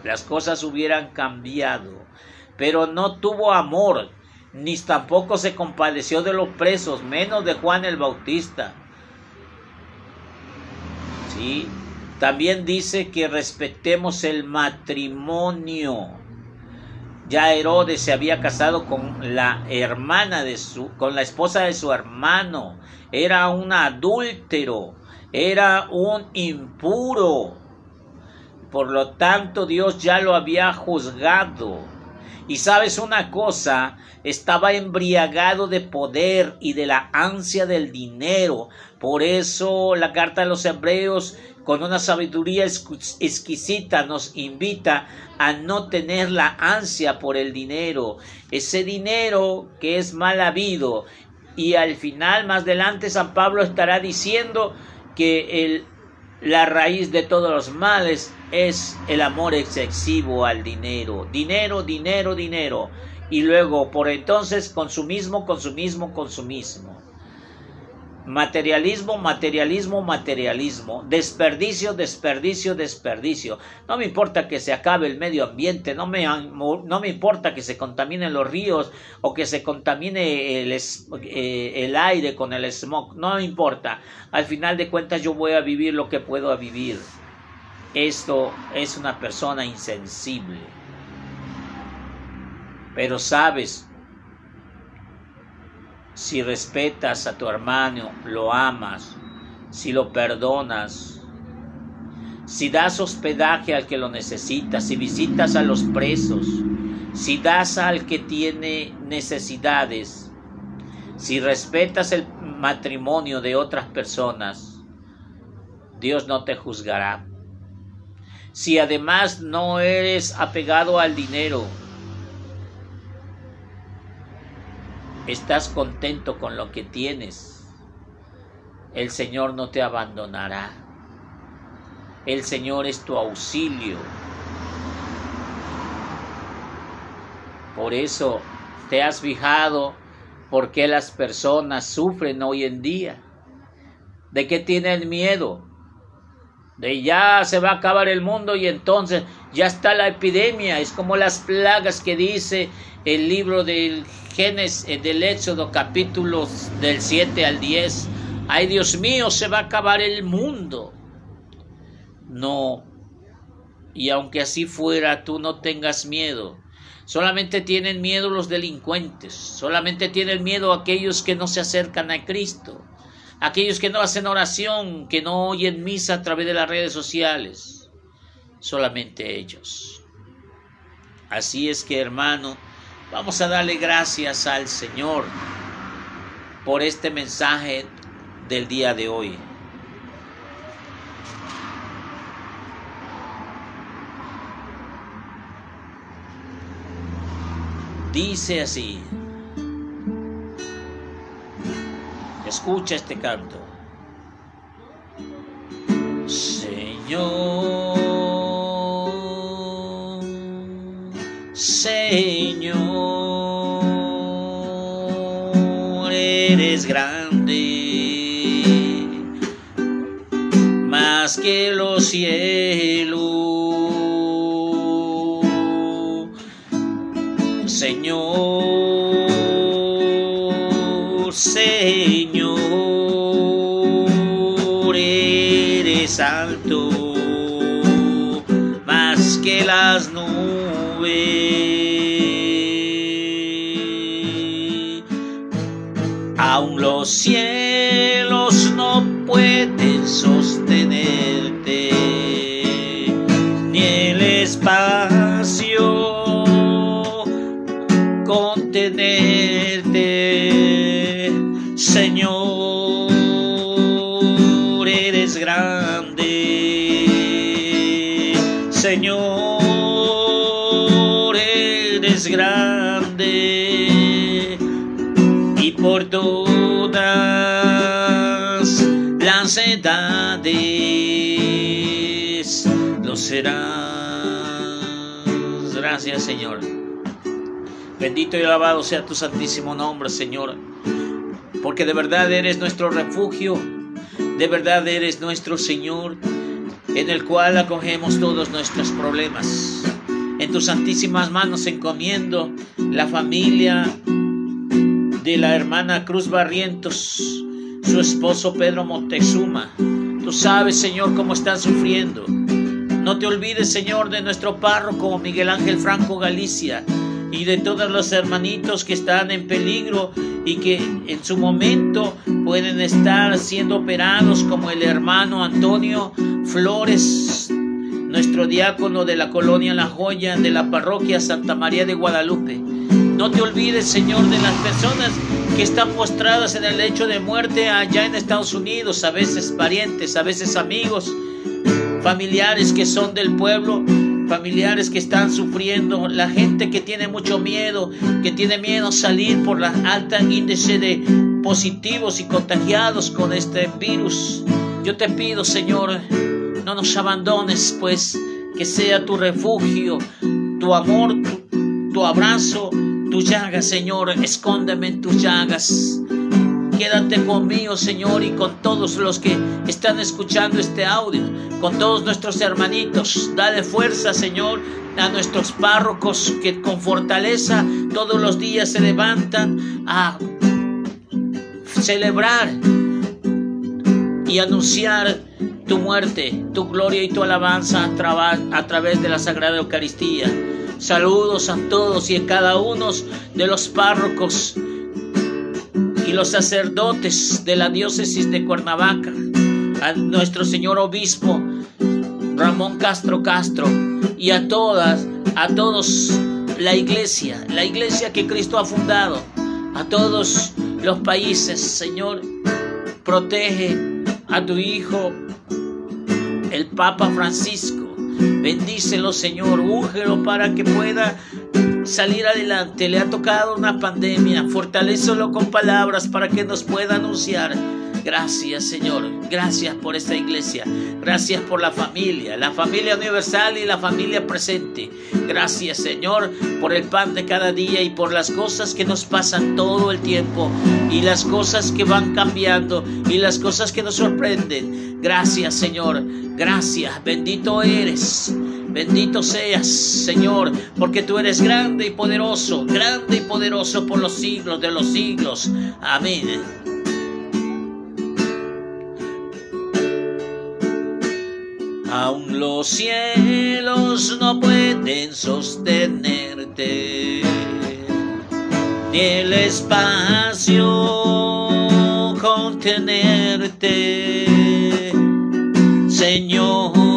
las 0.02 0.24
cosas 0.24 0.62
hubieran 0.62 1.12
cambiado. 1.12 2.10
Pero 2.56 2.86
no 2.86 3.20
tuvo 3.20 3.52
amor, 3.52 4.18
ni 4.52 4.76
tampoco 4.78 5.38
se 5.38 5.54
compadeció 5.54 6.22
de 6.22 6.32
los 6.34 6.56
presos, 6.56 7.02
menos 7.02 7.44
de 7.44 7.54
Juan 7.54 7.84
el 7.84 7.96
Bautista. 7.96 8.84
Sí, 11.24 11.79
también 12.20 12.66
dice 12.66 13.10
que 13.10 13.28
respetemos 13.28 14.24
el 14.24 14.44
matrimonio. 14.44 16.10
Ya 17.30 17.54
Herodes 17.54 18.02
se 18.02 18.12
había 18.12 18.42
casado 18.42 18.84
con 18.84 19.34
la 19.34 19.64
hermana 19.70 20.44
de 20.44 20.58
su, 20.58 20.90
con 20.98 21.14
la 21.14 21.22
esposa 21.22 21.62
de 21.62 21.72
su 21.72 21.90
hermano. 21.92 22.78
Era 23.10 23.48
un 23.48 23.72
adúltero, 23.72 24.96
era 25.32 25.88
un 25.90 26.26
impuro. 26.34 27.56
Por 28.70 28.90
lo 28.90 29.12
tanto, 29.12 29.64
Dios 29.64 30.02
ya 30.02 30.20
lo 30.20 30.34
había 30.34 30.74
juzgado. 30.74 31.78
Y 32.48 32.56
sabes 32.56 32.98
una 32.98 33.30
cosa, 33.30 33.96
estaba 34.24 34.72
embriagado 34.72 35.68
de 35.68 35.80
poder 35.80 36.56
y 36.60 36.74
de 36.74 36.84
la 36.84 37.08
ansia 37.12 37.64
del 37.64 37.92
dinero. 37.92 38.68
Por 39.00 39.22
eso 39.22 39.96
la 39.96 40.12
carta 40.12 40.42
de 40.42 40.46
los 40.46 40.64
hebreos 40.66 41.38
con 41.64 41.82
una 41.82 41.98
sabiduría 41.98 42.66
exquisita 42.66 44.04
nos 44.04 44.32
invita 44.34 45.08
a 45.38 45.54
no 45.54 45.88
tener 45.88 46.30
la 46.30 46.54
ansia 46.58 47.18
por 47.18 47.38
el 47.38 47.54
dinero, 47.54 48.18
ese 48.50 48.84
dinero 48.84 49.68
que 49.80 49.96
es 49.96 50.12
mal 50.12 50.38
habido. 50.42 51.06
Y 51.56 51.74
al 51.74 51.96
final, 51.96 52.46
más 52.46 52.64
adelante, 52.64 53.08
San 53.08 53.32
Pablo 53.32 53.62
estará 53.62 54.00
diciendo 54.00 54.74
que 55.16 55.64
el, 55.64 55.86
la 56.42 56.66
raíz 56.66 57.10
de 57.10 57.22
todos 57.22 57.50
los 57.50 57.74
males 57.74 58.34
es 58.52 58.98
el 59.08 59.22
amor 59.22 59.54
excesivo 59.54 60.44
al 60.44 60.62
dinero. 60.62 61.26
Dinero, 61.32 61.82
dinero, 61.82 62.34
dinero. 62.34 62.90
Y 63.30 63.42
luego, 63.42 63.90
por 63.90 64.10
entonces, 64.10 64.68
consumismo, 64.68 65.46
consumismo, 65.46 66.12
consumismo. 66.12 67.09
Materialismo, 68.26 69.16
materialismo, 69.16 70.02
materialismo. 70.02 71.04
Desperdicio, 71.08 71.94
desperdicio, 71.94 72.74
desperdicio. 72.74 73.58
No 73.88 73.96
me 73.96 74.04
importa 74.04 74.46
que 74.46 74.60
se 74.60 74.74
acabe 74.74 75.06
el 75.06 75.18
medio 75.18 75.44
ambiente, 75.44 75.94
no 75.94 76.06
me, 76.06 76.24
no 76.24 77.00
me 77.00 77.08
importa 77.08 77.54
que 77.54 77.62
se 77.62 77.78
contaminen 77.78 78.34
los 78.34 78.48
ríos 78.48 78.92
o 79.22 79.32
que 79.32 79.46
se 79.46 79.62
contamine 79.62 80.62
el, 80.62 80.70
eh, 80.72 81.72
el 81.84 81.96
aire 81.96 82.34
con 82.34 82.52
el 82.52 82.70
smog, 82.70 83.16
no 83.16 83.36
me 83.36 83.42
importa. 83.42 84.02
Al 84.30 84.44
final 84.44 84.76
de 84.76 84.90
cuentas 84.90 85.22
yo 85.22 85.32
voy 85.34 85.52
a 85.52 85.60
vivir 85.60 85.94
lo 85.94 86.08
que 86.10 86.20
puedo 86.20 86.56
vivir. 86.58 87.00
Esto 87.94 88.52
es 88.74 88.96
una 88.96 89.18
persona 89.18 89.64
insensible. 89.64 90.60
Pero 92.94 93.18
sabes, 93.18 93.89
si 96.20 96.42
respetas 96.42 97.26
a 97.26 97.38
tu 97.38 97.48
hermano, 97.48 98.12
lo 98.24 98.52
amas, 98.52 99.16
si 99.70 99.90
lo 99.90 100.12
perdonas, 100.12 101.18
si 102.46 102.68
das 102.68 103.00
hospedaje 103.00 103.74
al 103.74 103.86
que 103.86 103.96
lo 103.96 104.10
necesita, 104.10 104.82
si 104.82 104.96
visitas 104.96 105.56
a 105.56 105.62
los 105.62 105.82
presos, 105.82 106.46
si 107.14 107.38
das 107.38 107.78
al 107.78 108.04
que 108.04 108.18
tiene 108.18 108.92
necesidades, 109.00 110.30
si 111.16 111.40
respetas 111.40 112.12
el 112.12 112.26
matrimonio 112.38 113.40
de 113.40 113.56
otras 113.56 113.86
personas, 113.86 114.84
Dios 116.00 116.28
no 116.28 116.44
te 116.44 116.54
juzgará. 116.54 117.26
Si 118.52 118.78
además 118.78 119.40
no 119.40 119.80
eres 119.80 120.38
apegado 120.38 120.98
al 121.00 121.14
dinero, 121.14 121.64
estás 125.26 125.68
contento 125.68 126.38
con 126.38 126.56
lo 126.56 126.70
que 126.72 126.82
tienes, 126.84 127.60
el 128.92 129.10
Señor 129.10 129.54
no 129.54 129.70
te 129.70 129.82
abandonará. 129.82 130.72
El 132.26 132.42
Señor 132.44 132.86
es 132.86 133.04
tu 133.04 133.16
auxilio. 133.16 133.98
Por 137.74 137.94
eso 137.94 138.40
te 138.88 139.02
has 139.02 139.20
fijado 139.20 139.94
por 140.50 140.72
qué 140.72 140.88
las 140.88 141.12
personas 141.12 141.86
sufren 141.86 142.42
hoy 142.42 142.64
en 142.64 142.82
día. 142.82 143.22
¿De 144.32 144.46
qué 144.46 144.58
tienen 144.58 145.08
miedo? 145.08 145.70
De 146.78 147.02
ya 147.02 147.44
se 147.44 147.60
va 147.60 147.70
a 147.70 147.74
acabar 147.74 148.08
el 148.08 148.20
mundo 148.20 148.56
y 148.56 148.66
entonces 148.66 149.24
ya 149.52 149.66
está 149.66 149.94
la 149.94 150.08
epidemia. 150.08 150.80
Es 150.80 150.92
como 150.92 151.16
las 151.16 151.38
plagas 151.38 152.00
que 152.00 152.16
dice 152.16 152.68
el 153.04 153.28
libro 153.28 153.64
del 153.64 154.04
Génesis, 154.34 154.88
eh, 154.88 154.98
del 154.98 155.22
Éxodo 155.22 155.70
capítulos 155.70 156.70
del 156.80 157.00
7 157.00 157.44
al 157.44 157.60
10. 157.60 158.08
Ay 158.48 158.66
Dios 158.66 158.98
mío, 158.98 159.30
se 159.30 159.48
va 159.48 159.58
a 159.58 159.62
acabar 159.62 160.00
el 160.00 160.22
mundo. 160.22 160.92
No. 162.28 162.84
Y 163.92 164.10
aunque 164.10 164.40
así 164.40 164.66
fuera, 164.66 165.24
tú 165.24 165.38
no 165.38 165.60
tengas 165.60 166.06
miedo. 166.06 166.56
Solamente 167.04 167.60
tienen 167.60 168.00
miedo 168.00 168.30
los 168.30 168.48
delincuentes. 168.48 169.34
Solamente 169.34 170.08
tienen 170.08 170.44
miedo 170.44 170.72
aquellos 170.72 171.22
que 171.22 171.34
no 171.34 171.48
se 171.48 171.58
acercan 171.58 172.12
a 172.12 172.24
Cristo. 172.24 172.84
Aquellos 173.40 173.80
que 173.80 173.90
no 173.90 174.00
hacen 174.00 174.28
oración, 174.28 175.08
que 175.08 175.22
no 175.22 175.48
oyen 175.48 175.82
misa 175.82 176.14
a 176.14 176.22
través 176.22 176.46
de 176.46 176.54
las 176.54 176.68
redes 176.68 176.92
sociales. 176.92 177.79
Solamente 178.60 179.36
ellos. 179.36 180.02
Así 181.28 181.68
es 181.68 181.82
que, 181.82 182.00
hermano, 182.00 182.56
Vamos 183.12 183.40
a 183.40 183.48
darle 183.48 183.74
gracias 183.76 184.46
al 184.46 184.68
Señor 184.68 185.24
por 186.64 186.80
este 186.80 187.10
mensaje 187.10 187.84
del 188.48 188.68
día 188.68 188.94
de 188.94 189.08
hoy. 189.08 189.36
Dice 198.12 198.60
así. 198.60 199.02
Escucha 202.46 202.94
este 202.94 203.18
canto. 203.18 203.58
Señor 206.28 207.79
Señor, 211.80 212.82
eres 216.12 216.84
grande, 216.84 217.56
más 220.84 221.38
que 221.38 221.70
los 221.72 222.04
cielos. 222.04 222.59
Los 247.00 247.08
cielos 247.08 248.72
no 248.76 249.02
pueden 249.26 250.06
sostenerte, 250.06 250.99
Gracias, 285.74 286.24
Señor. 286.24 286.60
Bendito 287.98 288.38
y 288.38 288.42
alabado 288.42 288.82
sea 288.82 289.04
tu 289.04 289.14
santísimo 289.14 289.74
nombre, 289.74 290.08
Señor, 290.08 290.56
porque 291.62 291.84
de 291.84 291.92
verdad 291.92 292.32
eres 292.32 292.58
nuestro 292.58 292.88
refugio, 292.90 293.58
de 294.38 294.46
verdad 294.48 294.88
eres 294.88 295.20
nuestro 295.20 295.58
Señor, 295.58 296.16
en 296.88 297.10
el 297.10 297.24
cual 297.24 297.58
acogemos 297.58 298.18
todos 298.18 298.48
nuestros 298.50 298.90
problemas. 298.92 299.82
En 300.38 300.50
tus 300.50 300.64
santísimas 300.66 301.30
manos 301.30 301.66
encomiendo 301.66 302.50
la 302.78 303.06
familia 303.06 303.86
de 305.22 305.36
la 305.36 305.54
hermana 305.54 306.06
Cruz 306.06 306.30
Barrientos, 306.30 307.44
su 307.82 308.00
esposo 308.00 308.54
Pedro 308.54 308.84
Montezuma. 308.86 309.70
Tú 310.24 310.32
sabes, 310.32 310.80
Señor, 310.80 311.14
cómo 311.14 311.34
están 311.34 311.60
sufriendo. 311.60 312.24
No 313.02 313.18
te 313.18 313.26
olvides, 313.26 313.72
Señor, 313.72 314.10
de 314.10 314.20
nuestro 314.20 314.56
párroco 314.56 315.18
Miguel 315.18 315.48
Ángel 315.48 315.78
Franco 315.78 316.18
Galicia 316.18 316.84
y 317.32 317.44
de 317.44 317.56
todos 317.56 317.90
los 317.90 318.12
hermanitos 318.12 318.84
que 318.84 318.92
están 318.92 319.30
en 319.30 319.48
peligro 319.48 320.12
y 320.44 320.56
que 320.56 320.76
en 320.76 321.24
su 321.24 321.38
momento 321.38 322.14
pueden 322.44 322.78
estar 322.78 323.38
siendo 323.38 323.76
operados 323.76 324.44
como 324.44 324.70
el 324.70 324.82
hermano 324.82 325.42
Antonio 325.42 326.12
Flores, 326.44 327.48
nuestro 327.50 328.46
diácono 328.46 329.06
de 329.06 329.16
la 329.16 329.30
colonia 329.30 329.72
La 329.72 329.86
Joya 329.86 330.36
de 330.36 330.50
la 330.50 330.70
parroquia 330.70 331.20
Santa 331.20 331.54
María 331.54 331.86
de 331.86 331.94
Guadalupe. 331.94 332.58
No 332.58 333.30
te 333.30 333.40
olvides, 333.40 333.86
Señor, 333.86 334.28
de 334.28 334.38
las 334.38 334.54
personas 334.56 335.10
que 335.56 335.62
están 335.62 335.88
postradas 335.90 336.54
en 336.54 336.64
el 336.64 336.76
lecho 336.76 337.06
de 337.06 337.18
muerte 337.18 337.70
allá 337.70 338.04
en 338.04 338.14
Estados 338.14 338.52
Unidos, 338.52 339.04
a 339.04 339.10
veces 339.10 339.52
parientes, 339.52 340.16
a 340.16 340.22
veces 340.22 340.56
amigos, 340.56 341.10
familiares 342.02 342.72
que 342.72 342.86
son 342.86 343.14
del 343.14 343.36
pueblo, 343.36 343.84
familiares 344.28 344.90
que 344.90 344.98
están 344.98 345.32
sufriendo, 345.32 346.08
la 346.08 346.28
gente 346.28 346.70
que 346.70 346.80
tiene 346.80 347.08
mucho 347.08 347.38
miedo, 347.38 347.90
que 348.22 348.32
tiene 348.32 348.58
miedo 348.58 348.88
a 348.88 348.92
salir 348.92 349.42
por 349.44 349.60
la 349.60 349.70
alta 349.92 350.20
índice 350.20 350.78
de 350.78 351.02
positivos 351.42 352.20
y 352.20 352.24
contagiados 352.24 353.10
con 353.10 353.32
este 353.32 353.68
virus. 353.78 354.44
Yo 354.84 354.96
te 354.96 355.08
pido, 355.08 355.44
Señor, 355.44 356.00
no 356.64 356.74
nos 356.74 356.96
abandones, 356.96 357.76
pues 357.80 358.18
que 358.56 358.64
sea 358.64 359.04
tu 359.04 359.16
refugio, 359.16 359.98
tu 360.60 360.74
amor, 360.74 361.14
tu, 361.92 362.04
abrazo, 362.04 362.70
tu 363.10 363.20
llaga, 363.20 363.62
Señor, 363.62 364.10
escóndeme 364.10 364.88
en 364.88 365.00
tus 365.00 365.20
llagas. 365.20 366.00
Quédate 366.80 367.26
conmigo, 367.26 367.76
Señor, 367.76 368.24
y 368.24 368.30
con 368.30 368.62
todos 368.62 368.96
los 368.96 369.18
que 369.18 369.36
están 369.68 370.00
escuchando 370.00 370.58
este 370.58 370.86
audio, 370.86 371.20
con 371.60 371.78
todos 371.78 372.04
nuestros 372.04 372.40
hermanitos. 372.40 373.32
Dale 373.36 373.62
fuerza, 373.62 374.14
Señor, 374.14 374.62
a 374.96 375.10
nuestros 375.10 375.52
párrocos 375.52 376.32
que 376.42 376.62
con 376.62 376.80
fortaleza 376.80 377.66
todos 377.92 378.18
los 378.18 378.38
días 378.38 378.72
se 378.72 378.80
levantan 378.80 379.84
a 379.86 380.16
celebrar 381.66 382.48
y 384.26 384.38
anunciar 384.38 385.20
tu 385.68 385.76
muerte, 385.80 386.46
tu 386.54 386.66
gloria 386.66 387.02
y 387.02 387.10
tu 387.10 387.22
alabanza 387.22 387.90
a, 388.02 388.38
a 388.52 388.66
través 388.66 389.02
de 389.02 389.10
la 389.10 389.18
Sagrada 389.18 389.58
Eucaristía. 389.58 390.32
Saludos 390.78 391.50
a 391.50 391.58
todos 391.68 392.08
y 392.08 392.16
a 392.16 392.24
cada 392.24 392.56
uno 392.56 392.88
de 393.34 393.46
los 393.46 393.68
párrocos 393.68 394.56
y 396.10 396.12
los 396.12 396.30
sacerdotes 396.30 397.44
de 397.44 397.54
la 397.54 397.68
diócesis 397.68 398.28
de 398.32 398.44
Cuernavaca, 398.44 399.12
a 399.80 399.92
nuestro 399.92 400.44
señor 400.44 400.76
obispo 400.80 401.40
Ramón 402.34 402.78
Castro 402.78 403.22
Castro 403.22 403.68
y 404.18 404.32
a 404.32 404.48
todas, 404.48 405.06
a 405.36 405.46
todos 405.46 406.10
la 406.58 406.74
iglesia, 406.74 407.46
la 407.48 407.64
iglesia 407.64 408.12
que 408.12 408.26
Cristo 408.26 408.58
ha 408.58 408.64
fundado, 408.64 409.22
a 409.76 409.84
todos 409.84 410.50
los 410.82 410.98
países, 410.98 411.60
Señor, 411.60 412.22
protege 413.04 413.78
a 414.26 414.44
tu 414.44 414.54
hijo, 414.54 415.12
el 416.50 416.66
Papa 416.74 417.08
Francisco. 417.14 417.79
Bendícelo, 418.20 419.12
Señor, 419.12 419.60
úngelo 419.60 420.22
para 420.22 420.54
que 420.54 420.64
pueda 420.64 421.18
salir 421.84 422.26
adelante. 422.26 422.88
Le 422.88 422.98
ha 422.98 423.08
tocado 423.08 423.56
una 423.56 423.78
pandemia. 423.78 424.44
Fortalecelo 424.48 425.32
con 425.32 425.46
palabras 425.46 426.08
para 426.08 426.28
que 426.28 426.44
nos 426.44 426.62
pueda 426.62 426.96
anunciar. 426.96 427.56
Gracias, 428.04 428.64
Señor. 428.64 429.28
Gracias 429.30 429.74
por 429.76 429.96
esta 429.96 430.14
iglesia. 430.14 430.64
Gracias 431.00 431.42
por 431.42 431.60
la 431.60 431.70
familia, 431.70 432.36
la 432.36 432.52
familia 432.52 432.96
universal 432.96 433.58
y 433.58 433.64
la 433.64 433.78
familia 433.78 434.26
presente. 434.26 434.90
Gracias, 435.26 435.78
Señor, 435.78 436.30
por 436.60 436.72
el 436.72 436.84
pan 436.84 437.14
de 437.14 437.24
cada 437.24 437.52
día 437.52 437.82
y 437.82 437.90
por 437.90 438.12
las 438.12 438.30
cosas 438.30 438.74
que 438.74 438.84
nos 438.84 439.04
pasan 439.04 439.56
todo 439.56 439.90
el 439.90 440.00
tiempo 440.00 440.50
y 440.90 441.02
las 441.02 441.24
cosas 441.24 441.72
que 441.72 441.84
van 441.84 442.14
cambiando 442.14 442.84
y 443.08 443.18
las 443.18 443.38
cosas 443.38 443.72
que 443.72 443.82
nos 443.82 443.96
sorprenden. 443.96 445.00
Gracias, 445.00 445.54
Señor. 445.54 446.02
Gracias. 446.36 447.02
Bendito 447.04 447.62
eres. 447.62 448.34
Bendito 448.72 449.20
seas, 449.20 449.66
Señor, 449.66 450.52
porque 450.78 451.02
tú 451.02 451.18
eres 451.18 451.42
grande 451.42 451.88
y 451.88 451.90
poderoso, 451.90 452.64
grande 452.64 453.16
y 453.16 453.20
poderoso 453.20 453.84
por 453.84 453.98
los 453.98 454.14
siglos 454.14 454.60
de 454.60 454.70
los 454.70 454.86
siglos. 454.86 455.50
Amén. 455.80 456.69
Aún 462.10 462.40
los 462.40 462.66
cielos 462.66 464.18
no 464.20 464.40
pueden 464.40 465.14
sostenerte, 465.14 467.22
ni 468.90 468.98
el 468.98 469.32
espacio 469.32 470.66
contenerte, 472.20 474.26
Señor 475.88 476.89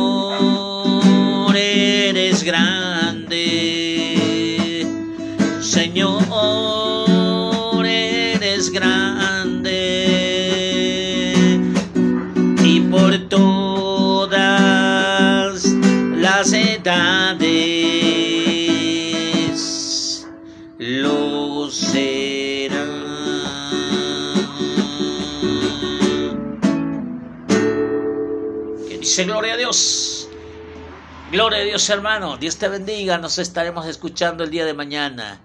dice 29.13 29.25
gloria 29.25 29.53
a 29.53 29.57
Dios. 29.57 30.27
Gloria 31.31 31.59
a 31.59 31.63
Dios 31.63 31.87
hermano, 31.89 32.37
Dios 32.37 32.57
te 32.57 32.67
bendiga, 32.67 33.19
nos 33.19 33.37
estaremos 33.37 33.85
escuchando 33.85 34.43
el 34.43 34.49
día 34.49 34.65
de 34.65 34.73
mañana. 34.73 35.39